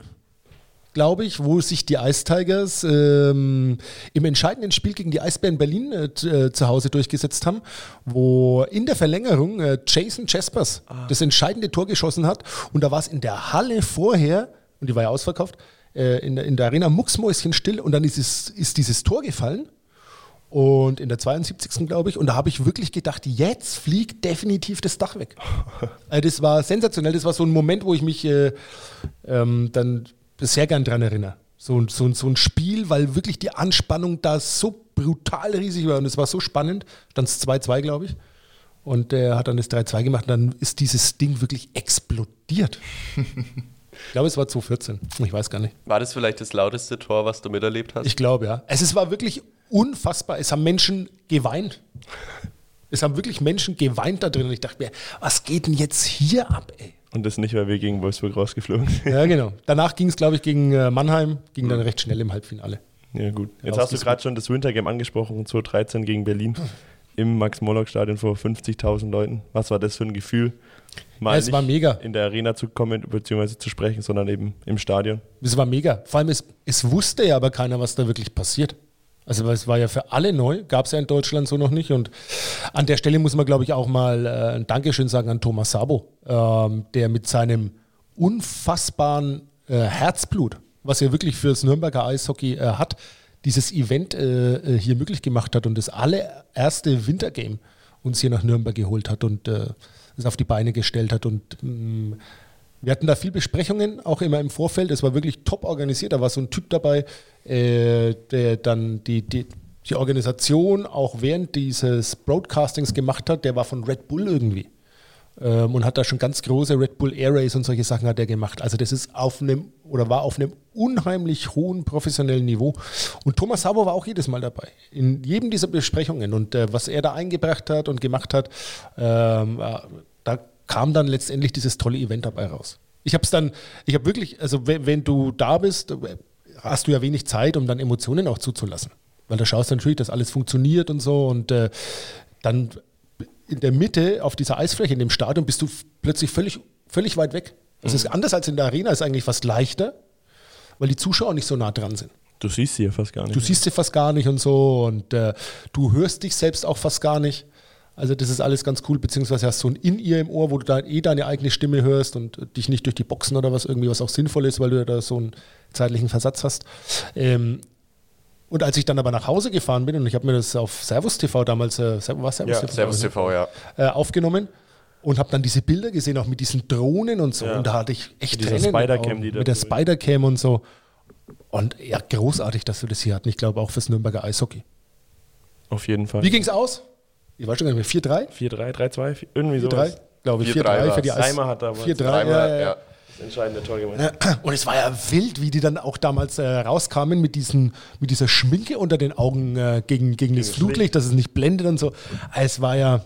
glaube 0.95 1.23
ich, 1.25 1.43
wo 1.43 1.61
sich 1.61 1.85
die 1.85 1.93
Ice 1.95 2.23
Tigers 2.23 2.83
ähm, 2.83 3.77
im 4.13 4.25
entscheidenden 4.25 4.71
Spiel 4.71 4.93
gegen 4.93 5.11
die 5.11 5.21
Eisbären 5.21 5.59
Berlin 5.59 5.91
äh, 5.91 6.05
äh, 6.05 6.51
zu 6.51 6.67
Hause 6.67 6.89
durchgesetzt 6.89 7.45
haben, 7.45 7.61
wo 8.05 8.63
in 8.71 8.87
der 8.87 8.95
Verlängerung 8.95 9.59
äh, 9.59 9.77
Jason 9.85 10.25
Jaspers 10.27 10.81
das 11.07 11.21
entscheidende 11.21 11.69
Tor 11.69 11.85
geschossen 11.85 12.25
hat. 12.25 12.43
Und 12.73 12.83
da 12.83 12.89
war 12.89 12.97
es 12.99 13.07
in 13.07 13.21
der 13.21 13.53
Halle 13.53 13.83
vorher, 13.83 14.49
und 14.81 14.89
die 14.89 14.95
war 14.95 15.03
ja 15.03 15.09
ausverkauft, 15.09 15.57
äh, 15.93 16.25
in, 16.25 16.35
der- 16.35 16.45
in 16.45 16.55
der 16.57 16.65
Arena 16.65 16.89
mucksmäuschen 16.89 17.53
still 17.53 17.79
und 17.79 17.91
dann 17.91 18.03
ist, 18.03 18.17
es, 18.17 18.49
ist 18.49 18.77
dieses 18.77 19.03
Tor 19.03 19.21
gefallen. 19.21 19.67
Und 20.49 21.01
in 21.01 21.09
der 21.09 21.17
72. 21.17 21.85
glaube 21.87 22.09
ich. 22.09 22.17
Und 22.17 22.27
da 22.27 22.35
habe 22.35 22.47
ich 22.47 22.63
wirklich 22.65 22.93
gedacht, 22.93 23.25
jetzt 23.25 23.75
fliegt 23.77 24.23
definitiv 24.23 24.79
das 24.79 24.97
Dach 24.97 25.17
weg. 25.17 25.35
äh, 26.09 26.21
das 26.21 26.41
war 26.41 26.63
sensationell. 26.63 27.11
Das 27.11 27.25
war 27.25 27.33
so 27.33 27.43
ein 27.43 27.49
Moment, 27.51 27.83
wo 27.83 27.93
ich 27.93 28.01
mich 28.01 28.23
äh, 28.23 28.53
ähm, 29.25 29.69
dann 29.73 30.05
sehr 30.39 30.67
gern 30.67 30.83
dran 30.83 31.01
erinnere. 31.01 31.37
So, 31.57 31.79
ein- 31.79 31.87
so, 31.87 32.11
so 32.13 32.27
ein 32.27 32.35
Spiel, 32.35 32.89
weil 32.89 33.15
wirklich 33.15 33.39
die 33.39 33.51
Anspannung 33.51 34.21
da 34.21 34.39
so 34.39 34.85
brutal 34.95 35.51
riesig 35.51 35.87
war. 35.87 35.97
Und 35.97 36.05
es 36.05 36.17
war 36.17 36.27
so 36.27 36.39
spannend. 36.39 36.85
Stand 37.11 37.27
es 37.27 37.39
2-2, 37.45 37.81
glaube 37.81 38.05
ich. 38.05 38.15
Und 38.83 39.13
er 39.13 39.35
hat 39.37 39.47
dann 39.47 39.57
das 39.57 39.69
3-2 39.69 40.03
gemacht. 40.03 40.25
Und 40.25 40.29
dann 40.29 40.55
ist 40.59 40.79
dieses 40.79 41.17
Ding 41.17 41.41
wirklich 41.41 41.69
explodiert. 41.73 42.79
ich 43.15 44.11
glaube, 44.11 44.27
es 44.27 44.37
war 44.37 44.47
2014. 44.47 44.99
Ich 45.25 45.33
weiß 45.33 45.49
gar 45.49 45.59
nicht. 45.59 45.75
War 45.85 45.99
das 45.99 46.13
vielleicht 46.13 46.41
das 46.41 46.53
lauteste 46.53 46.99
Tor, 46.99 47.25
was 47.25 47.41
du 47.41 47.49
miterlebt 47.49 47.95
hast? 47.95 48.05
Ich 48.05 48.15
glaube, 48.15 48.45
ja. 48.45 48.63
Es, 48.67 48.81
es 48.81 48.93
war 48.93 49.09
wirklich 49.11 49.41
unfassbar. 49.69 50.37
Es 50.39 50.51
haben 50.51 50.63
Menschen 50.63 51.09
geweint. 51.27 51.81
Es 52.91 53.01
haben 53.01 53.15
wirklich 53.15 53.41
Menschen 53.41 53.75
geweint 53.77 54.21
da 54.23 54.29
drin. 54.29 54.45
Und 54.45 54.51
ich 54.53 54.59
dachte 54.61 54.83
mir, 54.83 54.91
was 55.19 55.43
geht 55.43 55.65
denn 55.67 55.73
jetzt 55.73 56.03
hier 56.05 56.51
ab, 56.51 56.71
ey? 56.77 56.93
Und 57.15 57.25
das 57.25 57.37
nicht, 57.37 57.53
weil 57.53 57.67
wir 57.67 57.79
gegen 57.79 58.01
Wolfsburg 58.01 58.35
rausgeflogen 58.35 58.87
sind. 58.89 59.05
Ja, 59.05 59.25
genau. 59.25 59.53
Danach 59.65 59.95
ging 59.95 60.09
es, 60.09 60.17
glaube 60.17 60.35
ich, 60.35 60.41
gegen 60.41 60.73
äh, 60.73 60.91
Mannheim, 60.91 61.37
ging 61.53 61.69
dann 61.69 61.79
recht 61.79 62.01
schnell 62.01 62.19
im 62.19 62.33
Halbfinale. 62.33 62.81
Ja, 63.13 63.31
gut. 63.31 63.49
Jetzt 63.63 63.77
hast 63.77 63.93
du 63.93 63.97
gerade 63.97 64.21
schon 64.21 64.35
das 64.35 64.49
Wintergame 64.49 64.89
angesprochen, 64.89 65.45
2013 65.45 66.03
gegen 66.03 66.25
Berlin 66.25 66.55
im 67.15 67.37
Max-Morlock-Stadion 67.37 68.17
vor 68.17 68.35
50.000 68.35 69.09
Leuten. 69.09 69.41
Was 69.53 69.71
war 69.71 69.79
das 69.79 69.95
für 69.95 70.03
ein 70.03 70.11
Gefühl? 70.11 70.51
Mal 71.19 71.33
Ja, 71.33 71.37
es 71.39 71.51
war 71.53 71.61
mega. 71.61 71.91
in 71.91 72.11
der 72.11 72.25
Arena 72.25 72.53
zu 72.55 72.67
kommen 72.67 73.01
bzw. 73.01 73.57
zu 73.57 73.69
sprechen, 73.69 74.01
sondern 74.01 74.27
eben 74.27 74.53
im 74.65 74.77
Stadion. 74.77 75.21
Es 75.41 75.55
war 75.55 75.65
mega. 75.65 76.03
Vor 76.05 76.17
allem, 76.17 76.29
es, 76.29 76.43
es 76.65 76.89
wusste 76.91 77.25
ja 77.25 77.37
aber 77.37 77.49
keiner, 77.49 77.79
was 77.79 77.95
da 77.95 78.05
wirklich 78.07 78.35
passiert. 78.35 78.75
Also 79.25 79.49
es 79.49 79.67
war 79.67 79.77
ja 79.77 79.87
für 79.87 80.11
alle 80.11 80.33
neu, 80.33 80.63
gab 80.67 80.85
es 80.85 80.91
ja 80.91 80.99
in 80.99 81.07
Deutschland 81.07 81.47
so 81.47 81.57
noch 81.57 81.71
nicht. 81.71 81.91
Und 81.91 82.11
an 82.73 82.85
der 82.85 82.97
Stelle 82.97 83.19
muss 83.19 83.35
man, 83.35 83.45
glaube 83.45 83.63
ich, 83.63 83.73
auch 83.73 83.87
mal 83.87 84.25
äh, 84.25 84.55
ein 84.55 84.67
Dankeschön 84.67 85.07
sagen 85.07 85.29
an 85.29 85.41
Thomas 85.41 85.71
Sabo, 85.71 86.07
ähm, 86.25 86.85
der 86.93 87.09
mit 87.09 87.27
seinem 87.27 87.71
unfassbaren 88.15 89.41
äh, 89.67 89.79
Herzblut, 89.79 90.57
was 90.83 91.01
er 91.01 91.11
wirklich 91.11 91.35
fürs 91.35 91.63
Nürnberger 91.63 92.05
Eishockey 92.05 92.53
äh, 92.53 92.73
hat, 92.73 92.95
dieses 93.45 93.71
Event 93.71 94.13
äh, 94.13 94.55
äh, 94.55 94.79
hier 94.79 94.95
möglich 94.95 95.21
gemacht 95.21 95.55
hat 95.55 95.65
und 95.65 95.77
das 95.77 95.89
allererste 95.89 97.07
Wintergame 97.07 97.59
uns 98.03 98.19
hier 98.19 98.29
nach 98.29 98.43
Nürnberg 98.43 98.75
geholt 98.75 99.09
hat 99.09 99.23
und 99.23 99.47
äh, 99.47 99.67
es 100.17 100.25
auf 100.25 100.37
die 100.37 100.43
Beine 100.43 100.71
gestellt 100.71 101.11
hat. 101.11 101.25
Und 101.25 101.57
mh, 101.61 102.17
wir 102.85 102.91
hatten 102.91 103.07
da 103.07 103.15
viel 103.15 103.31
Besprechungen, 103.31 103.99
auch 104.05 104.21
immer 104.21 104.39
im 104.39 104.51
Vorfeld. 104.51 104.91
Es 104.91 105.01
war 105.01 105.15
wirklich 105.15 105.43
top 105.43 105.63
organisiert. 105.63 106.13
Da 106.13 106.21
war 106.21 106.29
so 106.29 106.39
ein 106.39 106.51
Typ 106.51 106.69
dabei, 106.69 107.03
äh, 107.43 108.13
der 108.29 108.57
dann 108.57 109.03
die, 109.03 109.23
die, 109.23 109.47
die 109.89 109.95
Organisation 109.95 110.85
auch 110.85 111.15
während 111.21 111.55
dieses 111.55 112.15
Broadcastings 112.15 112.93
gemacht 112.93 113.27
hat. 113.29 113.43
Der 113.43 113.55
war 113.55 113.63
von 113.65 113.83
Red 113.83 114.07
Bull 114.07 114.27
irgendwie. 114.27 114.67
Ähm, 115.41 115.73
und 115.73 115.83
hat 115.83 115.97
da 115.97 116.03
schon 116.03 116.19
ganz 116.19 116.43
große 116.43 116.79
Red 116.79 116.99
Bull 116.99 117.13
Air 117.13 117.33
Race 117.33 117.55
und 117.55 117.65
solche 117.65 117.83
Sachen 117.83 118.07
hat 118.07 118.19
er 118.19 118.27
gemacht. 118.27 118.61
Also 118.61 118.77
das 118.77 118.91
ist 118.91 119.13
auf 119.15 119.41
einem 119.41 119.73
oder 119.83 120.07
war 120.07 120.21
auf 120.21 120.37
einem 120.39 120.53
unheimlich 120.73 121.55
hohen 121.55 121.85
professionellen 121.85 122.45
Niveau. 122.45 122.73
Und 123.25 123.35
Thomas 123.35 123.63
Sauber 123.63 123.87
war 123.87 123.93
auch 123.93 124.05
jedes 124.05 124.27
Mal 124.27 124.41
dabei. 124.41 124.69
In 124.91 125.23
jedem 125.23 125.49
dieser 125.49 125.67
Besprechungen. 125.67 126.33
Und 126.33 126.53
äh, 126.53 126.71
was 126.71 126.87
er 126.87 127.01
da 127.01 127.13
eingebracht 127.13 127.69
hat 127.71 127.89
und 127.89 127.99
gemacht 127.99 128.33
hat, 128.35 128.49
ähm, 128.97 129.59
äh, 129.59 129.79
kam 130.67 130.93
dann 130.93 131.07
letztendlich 131.07 131.53
dieses 131.53 131.77
tolle 131.77 131.97
Event 131.97 132.25
dabei 132.25 132.47
raus. 132.47 132.79
Ich 133.03 133.13
habe 133.13 133.23
es 133.23 133.29
dann, 133.29 133.51
ich 133.85 133.93
habe 133.93 134.05
wirklich, 134.05 134.41
also 134.41 134.65
wenn, 134.67 134.85
wenn 134.85 135.03
du 135.03 135.31
da 135.31 135.57
bist, 135.57 135.91
äh, 135.91 136.17
hast 136.57 136.87
du 136.87 136.91
ja 136.91 137.01
wenig 137.01 137.25
Zeit, 137.27 137.57
um 137.57 137.67
dann 137.67 137.79
Emotionen 137.79 138.27
auch 138.27 138.37
zuzulassen. 138.37 138.91
Weil 139.27 139.37
da 139.37 139.45
schaust 139.45 139.71
du 139.71 139.75
natürlich, 139.75 139.97
dass 139.97 140.09
alles 140.09 140.29
funktioniert 140.31 140.89
und 140.89 140.99
so. 140.99 141.27
Und 141.27 141.51
äh, 141.51 141.69
dann 142.41 142.69
in 143.47 143.59
der 143.59 143.71
Mitte 143.71 144.23
auf 144.23 144.35
dieser 144.35 144.57
Eisfläche 144.57 144.93
in 144.93 144.99
dem 144.99 145.09
Stadion 145.09 145.45
bist 145.45 145.61
du 145.61 145.69
plötzlich 146.01 146.31
völlig, 146.31 146.59
völlig 146.87 147.17
weit 147.17 147.33
weg. 147.33 147.55
Das 147.81 147.93
ist 147.93 148.07
anders 148.07 148.33
als 148.33 148.47
in 148.47 148.55
der 148.55 148.65
Arena, 148.65 148.89
ist 148.89 149.03
eigentlich 149.03 149.23
fast 149.23 149.43
leichter, 149.43 149.93
weil 150.79 150.87
die 150.87 150.95
Zuschauer 150.95 151.35
nicht 151.35 151.45
so 151.45 151.55
nah 151.55 151.71
dran 151.71 151.95
sind. 151.95 152.11
Du 152.39 152.49
siehst 152.49 152.75
sie 152.75 152.85
ja 152.85 152.91
fast 152.91 153.13
gar 153.13 153.23
nicht. 153.23 153.35
Du 153.35 153.39
siehst 153.39 153.63
sie 153.63 153.71
fast 153.71 153.93
gar 153.93 154.11
nicht 154.11 154.27
und 154.27 154.39
so 154.39 154.85
und 154.85 155.13
äh, 155.13 155.33
du 155.71 155.93
hörst 155.93 156.23
dich 156.23 156.35
selbst 156.35 156.65
auch 156.65 156.77
fast 156.77 156.99
gar 156.99 157.19
nicht. 157.19 157.45
Also 157.97 158.13
das 158.13 158.29
ist 158.29 158.41
alles 158.41 158.63
ganz 158.65 158.83
cool, 158.89 158.99
beziehungsweise 158.99 159.47
hast 159.47 159.59
so 159.59 159.69
ein 159.69 159.75
In-Ear 159.77 160.19
im 160.19 160.29
Ohr, 160.29 160.51
wo 160.51 160.57
du 160.57 160.65
da 160.65 160.79
eh 160.79 160.99
deine 161.01 161.25
eigene 161.27 161.49
Stimme 161.49 161.81
hörst 161.81 162.15
und 162.17 162.37
dich 162.57 162.67
nicht 162.67 162.85
durch 162.85 162.95
die 162.95 163.05
Boxen 163.05 163.37
oder 163.37 163.53
was 163.53 163.63
irgendwie, 163.65 163.89
was 163.89 164.01
auch 164.01 164.09
sinnvoll 164.09 164.45
ist, 164.45 164.59
weil 164.59 164.69
du 164.69 164.77
ja 164.77 164.85
da 164.85 165.01
so 165.01 165.15
einen 165.17 165.31
zeitlichen 165.71 166.09
Versatz 166.09 166.43
hast. 166.43 166.65
Ähm, 167.15 167.61
und 168.49 168.63
als 168.63 168.75
ich 168.77 168.83
dann 168.85 168.99
aber 168.99 169.11
nach 169.11 169.27
Hause 169.27 169.49
gefahren 169.49 169.85
bin 169.85 169.95
und 169.95 170.05
ich 170.07 170.13
habe 170.15 170.25
mir 170.25 170.33
das 170.33 170.55
auf 170.57 170.83
Servus 170.83 171.17
TV 171.17 171.43
damals, 171.45 171.79
äh, 171.79 171.95
was 172.17 172.37
Servus 172.37 172.53
Ja, 172.55 172.59
TV? 172.61 172.73
Servus 172.73 172.99
TV, 172.99 173.31
ja. 173.31 173.47
äh, 173.77 173.87
aufgenommen 173.87 174.49
und 175.01 175.17
habe 175.17 175.29
dann 175.31 175.41
diese 175.41 175.61
Bilder 175.61 175.89
gesehen, 175.91 176.17
auch 176.17 176.27
mit 176.27 176.41
diesen 176.41 176.67
Drohnen 176.67 177.21
und 177.21 177.33
so. 177.33 177.45
Ja. 177.45 177.57
Und 177.57 177.65
da 177.67 177.73
hatte 177.73 177.93
ich 177.93 178.09
echt 178.19 178.39
Mit 178.41 178.49
Tränen 178.49 178.73
da 178.73 179.13
Mit 179.39 179.47
der 179.47 179.55
so- 179.55 179.65
Spider-Cam 179.67 180.23
und 180.25 180.37
so. 180.37 180.61
Und 181.49 181.77
ja, 181.79 181.99
großartig, 181.99 182.65
dass 182.65 182.81
wir 182.83 182.89
das 182.89 182.99
hier 183.01 183.15
hatten. 183.15 183.29
Ich 183.29 183.37
glaube 183.37 183.61
auch 183.61 183.71
fürs 183.71 183.87
Nürnberger 183.87 184.23
Eishockey. 184.25 184.63
Auf 185.69 185.87
jeden 185.87 186.07
Fall. 186.07 186.21
Wie 186.23 186.29
ging 186.29 186.41
es 186.41 186.49
aus? 186.49 186.83
Ich 187.37 187.47
weiß 187.47 187.57
schon 187.57 187.67
gar 187.67 187.73
nicht 187.73 187.93
mehr. 187.93 188.01
4-3? 188.01 188.29
4-3, 188.31 188.71
3-2, 188.73 189.13
vier- 189.15 189.27
irgendwie 189.33 189.57
4-3? 189.57 189.61
sowas. 189.61 189.97
Glaube 190.23 190.43
ich. 190.43 190.49
4-3 190.51 190.63
4-3 190.63 190.91
für 190.91 191.01
die. 191.01 191.09
Seimer 191.09 191.47
hat 191.47 191.61
da 191.61 191.71
was. 191.71 191.85
4-3, 191.85 191.93
Dreimal, 191.95 192.25
ja, 192.27 192.47
ja, 192.47 192.59
ja. 192.61 192.75
Das 193.07 193.19
entscheidende 193.25 193.63
Tor 193.63 193.79
gemacht. 193.79 193.99
Und 194.43 194.53
es 194.53 194.65
war 194.65 194.75
ja 194.75 194.91
wild, 195.11 195.39
wie 195.41 195.49
die 195.49 195.61
dann 195.61 195.77
auch 195.77 195.95
damals 195.97 196.37
äh, 196.37 196.45
rauskamen 196.45 197.21
mit, 197.21 197.35
diesen, 197.35 197.73
mit 198.01 198.09
dieser 198.11 198.27
Schminke 198.27 198.77
unter 198.77 198.97
den 198.97 199.13
Augen 199.13 199.55
äh, 199.55 199.81
gegen, 199.87 200.17
gegen 200.17 200.35
das 200.35 200.47
das 200.47 200.55
Flutlicht, 200.57 200.95
dass 200.95 201.05
es 201.05 201.11
nicht 201.13 201.33
blendet 201.33 201.65
und 201.67 201.79
so. 201.79 201.93
Es 202.35 202.59
war 202.59 202.75
ja 202.75 203.05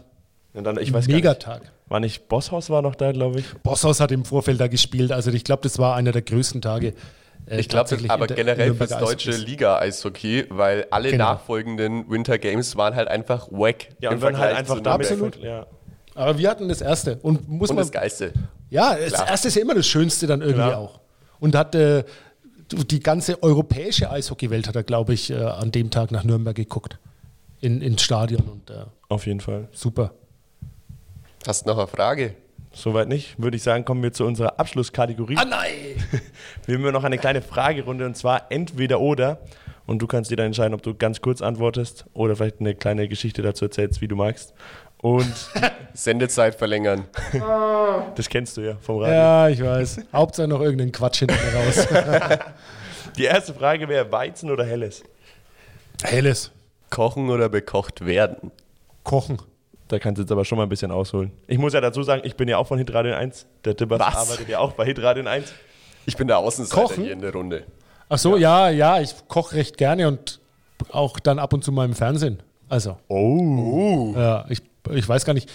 Und 0.54 0.64
dann, 0.64 0.80
ich 0.80 0.92
weiß 0.92 1.06
gar 1.08 1.14
Megatag. 1.16 1.60
nicht, 1.62 1.72
war 1.90 2.00
nicht 2.00 2.28
Bosshaus 2.28 2.72
war 2.72 2.82
noch 2.82 2.96
da, 2.96 3.12
glaube 3.12 3.42
ich. 3.42 3.46
Bosshaus 3.62 4.00
hat 4.00 4.12
im 4.12 4.26
Vorfeld 4.26 4.60
da 4.60 4.68
gespielt. 4.68 5.12
Also 5.12 5.30
ich 5.32 5.44
glaube, 5.44 5.62
das 5.62 5.78
war 5.78 5.96
einer 5.96 6.12
der 6.12 6.24
größten 6.24 6.62
Tage. 6.62 6.94
Äh, 7.50 7.60
Ich 7.60 7.68
glaube, 7.70 7.82
tatsächlich 7.84 8.12
aber 8.12 8.28
generell 8.28 8.74
fürs 8.76 8.98
deutsche. 8.98 9.32
Liga-Eishockey, 9.32 10.46
weil 10.50 10.88
alle 10.92 11.12
Genau. 11.12 11.26
nachfolgenden 11.34 12.10
Winter 12.10 12.38
Games 12.38 12.76
waren 12.76 12.96
halt 12.96 13.08
einfach 13.08 13.48
wack. 13.52 13.90
Ja, 14.00 14.10
im 14.12 14.16
und 14.16 14.24
dann 14.24 14.38
halt 14.38 14.56
Vergleich 14.56 14.58
einfach 14.60 14.76
zu 14.76 14.82
damit. 14.82 15.08
Absolut. 15.12 15.38
Ja. 15.44 15.68
Aber 16.16 16.38
wir 16.38 16.50
hatten 16.50 16.68
das 16.70 16.82
erste. 16.82 17.18
Und 17.22 17.48
muss 17.48 17.70
Und 17.70 17.78
man. 17.78 17.84
das 17.84 17.92
Geilste. 17.92 18.34
Ja, 18.70 18.96
das 18.98 19.14
Klar. 19.14 19.28
erste 19.30 19.48
ist 19.48 19.56
ja 19.56 19.62
immer 19.62 19.76
das 19.76 19.88
Schönste 19.88 20.28
dann 20.28 20.42
irgendwie 20.42 20.62
Klar. 20.64 20.78
auch. 20.78 21.00
Und 21.40 21.56
hat 21.56 21.76
äh, 21.76 22.04
die 22.72 23.00
ganze 23.00 23.42
europäische 23.42 24.12
Eishockeywelt 24.12 24.68
hat 24.68 24.76
er, 24.76 24.84
glaube 24.84 25.14
ich, 25.14 25.32
äh, 25.32 25.36
an 25.38 25.72
dem 25.72 25.90
Tag 25.90 26.12
nach 26.12 26.24
Nürnberg 26.24 26.56
geguckt. 26.56 27.00
In, 27.62 27.82
ins 27.82 28.02
Stadion 28.02 28.42
und 28.44 28.70
äh, 28.70 28.86
Auf 29.10 29.26
jeden 29.28 29.40
Fall. 29.42 29.68
super. 29.72 30.12
Hast 31.48 31.66
du 31.66 31.70
noch 31.70 31.78
eine 31.78 31.88
Frage? 31.88 32.36
Soweit 32.72 33.08
nicht. 33.08 33.42
Würde 33.42 33.58
ich 33.58 33.64
sagen, 33.64 33.84
kommen 33.84 34.04
wir 34.04 34.14
zu 34.14 34.26
unserer 34.26 34.60
Abschlusskategorie. 34.60 35.38
Ah 35.38 35.46
nein! 35.46 35.72
Wir 36.66 36.78
haben 36.78 36.94
noch 36.94 37.04
eine 37.04 37.18
kleine 37.18 37.42
Fragerunde 37.42 38.06
und 38.06 38.16
zwar 38.16 38.52
entweder 38.52 39.00
oder. 39.00 39.40
Und 39.88 40.00
du 40.00 40.08
kannst 40.08 40.30
dir 40.30 40.36
dann 40.36 40.48
entscheiden, 40.48 40.76
ob 40.76 40.84
du 40.84 40.94
ganz 40.94 41.20
kurz 41.20 41.42
antwortest 41.42 42.06
oder 42.14 42.36
vielleicht 42.36 42.60
eine 42.60 42.76
kleine 42.76 43.08
Geschichte 43.08 43.42
dazu 43.42 43.66
erzählst, 43.66 44.02
wie 44.02 44.08
du 44.08 44.16
magst. 44.16 44.54
Und 45.02 45.34
Sendezeit 45.94 46.54
verlängern. 46.56 47.06
das 48.16 48.30
kennst 48.30 48.56
du 48.58 48.62
ja 48.62 48.76
vom 48.82 49.00
Radio. 49.00 49.16
Ja, 49.16 49.50
ich 49.50 49.64
weiß. 49.64 50.02
Hauptsache 50.14 50.48
noch 50.48 50.62
irgendeinen 50.62 50.92
Quatsch 50.92 51.20
hinten 51.20 51.36
raus. 51.56 51.88
Die 53.18 53.24
erste 53.24 53.54
Frage 53.54 53.90
wäre 53.90 54.12
Weizen 54.12 54.52
oder 54.52 54.64
Helles? 54.64 55.04
Helles. 56.04 56.52
Kochen 56.90 57.30
oder 57.30 57.50
bekocht 57.50 58.06
werden? 58.06 58.52
Kochen. 59.04 59.40
Da 59.90 60.00
kannst 60.00 60.20
du 60.20 60.24
jetzt 60.24 60.32
aber 60.32 60.46
schon 60.46 60.58
mal 60.58 60.64
ein 60.64 60.70
bisschen 60.70 60.92
ausholen. 60.92 61.32
Ich 61.48 61.58
muss 61.58 61.74
ja 61.74 61.82
dazu 61.82 62.04
sagen, 62.04 62.22
ich 62.24 62.36
bin 62.36 62.48
ja 62.48 62.58
auch 62.58 62.68
von 62.68 62.78
Hitradio 62.78 63.16
1. 63.16 63.48
Der 63.66 63.76
Tippers 63.76 64.00
Was? 64.00 64.16
arbeitet 64.16 64.48
ja 64.48 64.60
auch 64.60 64.72
bei 64.74 64.86
Hitradio 64.86 65.26
1. 65.26 65.52
Ich 66.06 66.16
bin 66.16 66.28
der 66.28 66.38
Außenseiter 66.38 66.82
Kochen? 66.82 67.04
hier 67.04 67.14
in 67.14 67.22
der 67.22 67.34
Runde. 67.34 67.64
Ach 68.08 68.20
so, 68.20 68.38
ja, 68.38 68.70
ja, 68.70 69.02
ich 69.02 69.14
koche 69.28 69.56
recht 69.56 69.78
gerne 69.78 70.08
und 70.08 70.40
auch 70.92 71.20
dann 71.20 71.40
ab 71.40 71.54
und 71.54 71.64
zu 71.64 71.72
mal 71.72 71.86
im 71.86 71.96
Fernsehen. 71.96 72.42
Also, 72.70 72.98
Oh. 73.08 74.14
ja, 74.16 74.46
ich, 74.50 74.62
ich 74.92 75.10
weiß 75.10 75.26
gar 75.26 75.34
nicht. 75.34 75.52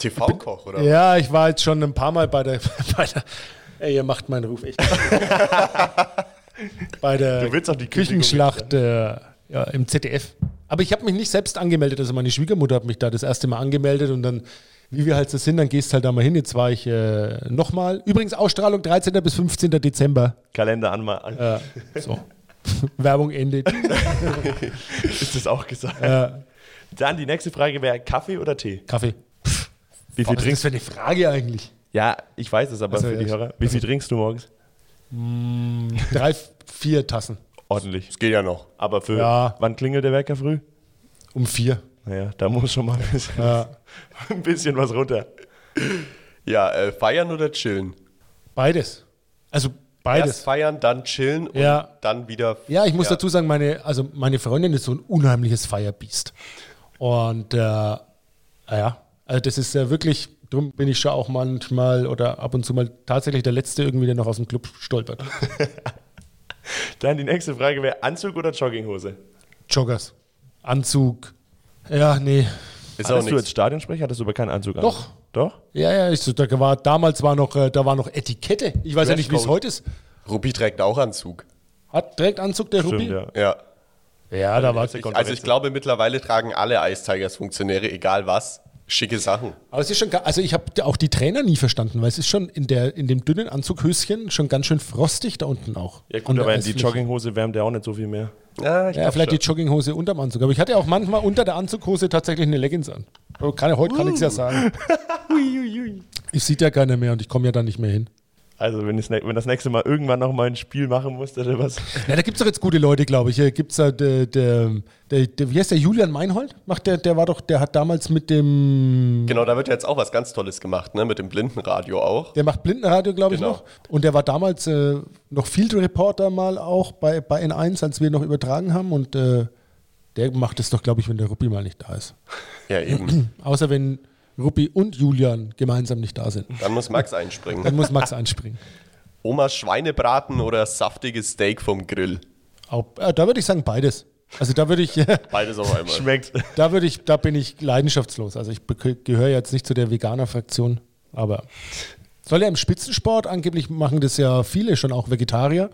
TV-Koch, 0.00 0.66
oder? 0.66 0.82
Ja, 0.82 1.16
ich 1.16 1.32
war 1.32 1.48
jetzt 1.48 1.62
schon 1.62 1.82
ein 1.82 1.94
paar 1.94 2.12
Mal 2.12 2.28
bei 2.28 2.42
der. 2.42 2.60
Bei 2.96 3.06
der 3.06 3.22
ey, 3.78 3.94
ihr 3.94 4.02
macht 4.02 4.28
meinen 4.28 4.44
Ruf 4.44 4.64
echt. 4.64 4.78
bei 7.00 7.16
der 7.16 7.42
Du 7.42 7.52
willst 7.52 7.70
auch 7.70 7.76
die 7.76 7.86
Küchenschlacht 7.86 8.74
äh, 8.74 9.14
ja, 9.48 9.62
im 9.72 9.86
ZDF. 9.86 10.34
Aber 10.68 10.82
ich 10.82 10.92
habe 10.92 11.04
mich 11.04 11.14
nicht 11.14 11.30
selbst 11.30 11.58
angemeldet. 11.58 12.00
Also 12.00 12.12
meine 12.12 12.30
Schwiegermutter 12.30 12.74
hat 12.76 12.84
mich 12.84 12.98
da 12.98 13.10
das 13.10 13.22
erste 13.22 13.46
Mal 13.46 13.58
angemeldet 13.58 14.10
und 14.10 14.22
dann, 14.22 14.42
wie 14.90 15.06
wir 15.06 15.16
halt 15.16 15.30
so 15.30 15.38
sind, 15.38 15.56
dann 15.58 15.68
gehst 15.68 15.92
halt 15.94 16.04
da 16.04 16.12
mal 16.12 16.24
hin. 16.24 16.34
Jetzt 16.34 16.54
war 16.54 16.70
ich 16.70 16.86
äh, 16.86 17.38
nochmal. 17.48 18.02
Übrigens 18.06 18.34
Ausstrahlung 18.34 18.82
13. 18.82 19.12
bis 19.22 19.34
15. 19.34 19.70
Dezember. 19.70 20.36
Kalender 20.54 20.92
an 20.92 21.04
mal 21.04 21.16
an. 21.18 21.36
Ja, 21.38 21.60
so. 22.00 22.18
Werbung 22.96 23.30
endet. 23.30 23.70
Ist 25.04 25.36
das 25.36 25.46
auch 25.46 25.66
gesagt? 25.66 26.02
Ja, 26.02 26.42
Dann 26.90 27.16
die 27.16 27.26
nächste 27.26 27.50
Frage 27.50 27.80
wäre 27.80 28.00
Kaffee 28.00 28.38
oder 28.38 28.56
Tee? 28.56 28.78
Kaffee. 28.86 29.14
Wie 30.16 30.24
viel 30.24 30.26
Was 30.26 30.32
ist 30.32 30.36
das 30.36 30.42
trinkst 30.44 30.62
für 30.62 30.68
eine 30.68 30.80
Frage 30.80 31.28
eigentlich? 31.28 31.72
Ja, 31.92 32.16
ich 32.36 32.50
weiß 32.50 32.72
es 32.72 32.82
aber 32.82 32.96
Also, 32.96 33.08
für 33.08 33.16
die 33.16 33.24
ja, 33.26 33.36
Hörer. 33.36 33.54
Wie 33.58 33.68
viel 33.68 33.80
trinkst 33.80 34.10
du 34.10 34.16
morgens? 34.16 34.48
Drei, 36.12 36.34
vier 36.66 37.06
Tassen. 37.06 37.38
Ordentlich. 37.68 38.08
Das 38.08 38.18
geht 38.18 38.32
ja 38.32 38.42
noch. 38.42 38.66
Aber 38.78 39.00
für 39.00 39.18
Ja. 39.18 39.54
wann 39.58 39.74
klingelt 39.76 40.04
der 40.04 40.12
Wecker 40.12 40.36
früh? 40.36 40.58
Um 41.34 41.46
vier. 41.46 41.82
Naja, 42.04 42.30
da 42.38 42.48
muss 42.48 42.72
schon 42.72 42.86
mal 42.86 42.94
ein 42.98 43.08
bisschen, 43.12 43.34
Ja. 43.38 43.68
ein 44.30 44.42
bisschen 44.42 44.76
was 44.76 44.92
runter. 44.94 45.26
Ja, 46.44 46.70
äh, 46.72 46.92
feiern 46.92 47.30
oder 47.32 47.50
chillen? 47.50 47.94
Beides. 48.54 49.04
Also 49.50 49.68
Erst 49.70 49.78
beides. 50.04 50.40
feiern, 50.44 50.78
dann 50.80 51.02
chillen 51.04 51.48
und 51.48 51.58
Ja. 51.60 51.88
dann 52.00 52.28
wieder. 52.28 52.56
Ja, 52.68 52.84
ich 52.86 52.94
muss 52.94 53.08
dazu 53.08 53.28
sagen, 53.28 53.46
meine, 53.48 53.84
also 53.84 54.08
meine 54.14 54.38
Freundin 54.38 54.72
ist 54.72 54.84
so 54.84 54.92
ein 54.92 55.00
unheimliches 55.00 55.66
Feierbiest. 55.66 56.32
Und 56.98 57.52
äh, 57.52 57.58
ja, 57.58 58.00
also 59.26 59.40
das 59.40 59.58
ist 59.58 59.74
äh, 59.74 59.90
wirklich, 59.90 60.28
drum 60.48 60.70
bin 60.72 60.86
ich 60.86 61.00
schon 61.00 61.10
auch 61.10 61.28
manchmal 61.28 62.06
oder 62.06 62.38
ab 62.38 62.54
und 62.54 62.64
zu 62.64 62.72
mal 62.72 62.88
tatsächlich 63.04 63.42
der 63.42 63.52
Letzte 63.52 63.82
irgendwie, 63.82 64.06
der 64.06 64.14
noch 64.14 64.26
aus 64.28 64.36
dem 64.36 64.46
Club 64.46 64.68
stolpert. 64.78 65.22
Dann 67.00 67.16
die 67.16 67.24
nächste 67.24 67.54
Frage 67.54 67.82
wäre 67.82 68.02
Anzug 68.02 68.36
oder 68.36 68.50
Jogginghose? 68.50 69.16
Joggers, 69.68 70.14
Anzug. 70.62 71.34
Ja, 71.88 72.18
nee. 72.18 72.46
Ist 72.98 73.06
auch 73.10 73.16
Hattest 73.16 73.30
du 73.30 73.36
als. 73.36 73.50
Stadionsprecher, 73.50 74.04
hattest 74.04 74.20
du 74.20 74.24
aber 74.24 74.32
keinen 74.32 74.50
Anzug 74.50 74.76
an? 74.76 74.82
Doch. 74.82 75.10
Doch? 75.32 75.58
Ja, 75.74 75.92
ja, 75.92 76.10
ich, 76.10 76.20
so, 76.20 76.32
da 76.32 76.48
war, 76.58 76.76
damals 76.76 77.22
war 77.22 77.36
noch, 77.36 77.54
äh, 77.56 77.70
da 77.70 77.84
war 77.84 77.94
noch 77.94 78.08
Etikette. 78.08 78.72
Ich 78.84 78.94
weiß 78.94 79.10
ja 79.10 79.16
nicht, 79.16 79.30
wie 79.30 79.36
es 79.36 79.46
heute 79.46 79.68
ist. 79.68 79.84
Rupi 80.26 80.50
trägt 80.54 80.80
auch 80.80 80.96
Anzug. 80.96 81.44
Hat 81.90 82.18
direkt 82.18 82.40
Anzug 82.40 82.70
der 82.70 82.78
Stimmt, 82.78 83.02
Rupi? 83.02 83.12
ja. 83.12 83.26
Ja. 83.34 83.56
Ja, 84.30 84.60
da 84.60 84.74
war 84.74 84.92
Ich, 84.92 85.04
also 85.04 85.32
ich 85.32 85.42
glaube, 85.42 85.70
mittlerweile 85.70 86.22
tragen 86.22 86.54
alle 86.54 86.80
Ice 86.90 87.04
Tigers 87.04 87.36
Funktionäre, 87.36 87.90
egal 87.90 88.26
was, 88.26 88.62
schicke 88.86 89.18
Sachen. 89.18 89.52
Aber 89.70 89.80
es 89.82 89.90
ist 89.90 89.98
schon, 89.98 90.10
also 90.14 90.40
ich 90.40 90.52
habe 90.54 90.64
auch 90.84 90.96
die 90.96 91.08
Trainer 91.08 91.42
nie 91.42 91.56
verstanden, 91.56 92.00
weil 92.02 92.08
es 92.08 92.18
ist 92.18 92.28
schon 92.28 92.48
in, 92.48 92.66
der, 92.66 92.96
in 92.96 93.06
dem 93.08 93.24
dünnen 93.24 93.48
Anzughöschen 93.48 94.30
schon 94.30 94.48
ganz 94.48 94.66
schön 94.66 94.78
frostig 94.78 95.38
da 95.38 95.46
unten 95.46 95.76
auch. 95.76 96.02
Ja 96.12 96.20
gut, 96.20 96.38
aber 96.38 96.56
die. 96.58 96.70
Jogginghose 96.70 97.34
wärmt 97.34 97.56
ja 97.56 97.62
auch 97.64 97.70
nicht 97.70 97.84
so 97.84 97.92
viel 97.94 98.06
mehr. 98.06 98.30
Ja, 98.62 98.88
ich 98.90 98.96
Ja, 98.96 99.10
vielleicht 99.10 99.30
schon. 99.30 99.38
die 99.38 99.44
Jogginghose 99.44 99.94
unterm 99.94 100.20
Anzug. 100.20 100.42
Aber 100.42 100.52
ich 100.52 100.60
hatte 100.60 100.76
auch 100.76 100.86
manchmal 100.86 101.20
unter 101.22 101.44
der 101.44 101.56
Anzughose 101.56 102.08
tatsächlich 102.08 102.46
eine 102.46 102.56
Leggings 102.58 102.88
an. 102.88 103.04
Aber 103.38 103.54
Kann, 103.54 103.76
heute 103.76 103.94
kann 103.96 104.06
ich 104.08 104.14
es 104.14 104.20
ja 104.20 104.30
sagen. 104.30 104.72
ich 106.32 106.44
sieht 106.44 106.60
ja 106.60 106.70
keiner 106.70 106.96
mehr 106.96 107.12
und 107.12 107.20
ich 107.22 107.28
komme 107.28 107.46
ja 107.46 107.52
da 107.52 107.62
nicht 107.62 107.78
mehr 107.78 107.90
hin. 107.90 108.08
Also 108.58 108.86
wenn, 108.86 108.96
ne- 108.96 109.20
wenn 109.22 109.34
das 109.34 109.44
nächste 109.44 109.68
Mal 109.68 109.82
irgendwann 109.84 110.18
noch 110.20 110.32
mal 110.32 110.46
ein 110.46 110.56
Spiel 110.56 110.88
machen 110.88 111.14
musst 111.16 111.36
oder 111.36 111.58
was. 111.58 111.76
Na, 112.08 112.16
da 112.16 112.22
gibt 112.22 112.36
es 112.36 112.38
doch 112.38 112.46
jetzt 112.46 112.60
gute 112.60 112.78
Leute, 112.78 113.04
glaube 113.04 113.28
ich. 113.30 113.36
Hier 113.36 113.50
gibt 113.50 113.72
es 113.72 113.76
ja 113.78 113.90
der, 113.90 114.24
der, 114.26 114.70
der, 115.10 115.26
der, 115.26 115.50
wie 115.50 115.58
heißt 115.58 115.70
der, 115.70 115.78
Julian 115.78 116.10
Meinhold? 116.10 116.54
Macht 116.66 116.86
der, 116.86 116.96
der 116.96 117.16
war 117.16 117.26
doch, 117.26 117.40
der 117.40 117.60
hat 117.60 117.76
damals 117.76 118.08
mit 118.08 118.28
dem, 118.28 119.24
Genau, 119.28 119.44
da 119.44 119.56
wird 119.56 119.68
ja 119.68 119.74
jetzt 119.74 119.86
auch 119.86 119.96
was 119.96 120.10
ganz 120.10 120.32
Tolles 120.32 120.60
gemacht, 120.60 120.94
ne? 120.94 121.04
Mit 121.04 121.18
dem 121.18 121.28
Blindenradio 121.28 122.00
auch. 122.00 122.32
der 122.32 122.44
macht 122.44 122.62
Blindenradio, 122.62 123.14
glaube 123.14 123.34
ich, 123.36 123.40
Genau. 123.40 123.52
noch. 123.52 123.64
Und 123.88 124.02
der 124.04 124.14
war 124.14 124.22
damals 124.22 124.66
äh, 124.66 124.96
noch 125.30 125.46
Field 125.46 125.74
Reporter 125.74 126.30
mal 126.30 126.58
auch 126.58 126.92
bei, 126.92 127.20
bei 127.20 127.44
N1, 127.44 127.82
als 127.84 128.00
wir 128.00 128.10
noch 128.10 128.22
übertragen 128.22 128.74
haben. 128.74 128.92
Und 128.92 129.14
äh, 129.14 129.46
der 130.16 130.32
macht 130.32 130.58
es 130.60 130.70
doch, 130.70 130.82
glaube 130.82 131.00
ich, 131.00 131.08
wenn 131.08 131.18
der 131.18 131.28
Ruppi 131.28 131.48
mal 131.48 131.62
nicht 131.62 131.82
da 131.88 131.94
ist. 131.94 132.14
Ja, 132.68 132.80
eben. 132.80 133.30
Außer 133.44 133.70
wenn 133.70 134.00
Ruppi 134.36 134.68
und 134.74 134.96
Julian 134.96 135.54
gemeinsam 135.56 136.00
nicht 136.00 136.18
da 136.18 136.32
sind. 136.32 136.46
Dann 136.60 136.72
muss 136.72 136.90
Max 136.90 137.14
einspringen. 137.14 137.62
Dann 137.62 137.76
muss 137.76 137.92
Max 137.92 138.12
einspringen. 138.12 138.58
Omas 139.22 139.54
Schweinebraten 139.54 140.40
oder 140.40 140.66
saftiges 140.66 141.30
Steak 141.30 141.62
vom 141.62 141.86
Grill? 141.86 142.20
Auch, 142.68 142.86
äh, 142.98 143.14
da 143.14 143.26
würde 143.28 143.38
ich 143.38 143.46
sagen 143.46 143.62
beides. 143.62 144.04
Also 144.38 144.52
da 144.52 144.68
würde 144.68 144.82
ich, 144.82 144.92
Beides 145.30 145.58
auf 145.58 145.74
einmal. 145.74 145.92
Schmeckt. 145.94 146.32
da 146.56 146.72
würde 146.72 146.86
ich, 146.86 147.04
da 147.04 147.16
bin 147.16 147.34
ich 147.34 147.60
leidenschaftslos. 147.60 148.36
Also 148.36 148.50
ich 148.50 148.60
gehöre 149.04 149.28
jetzt 149.28 149.52
nicht 149.52 149.66
zu 149.66 149.74
der 149.74 149.90
Veganer-Fraktion, 149.90 150.80
aber 151.12 151.44
soll 152.22 152.42
ja 152.42 152.48
im 152.48 152.56
Spitzensport 152.56 153.26
angeblich 153.26 153.70
machen 153.70 154.00
das 154.00 154.16
ja 154.16 154.42
viele 154.42 154.76
schon 154.76 154.92
auch 154.92 155.10
Vegetarier. 155.10 155.70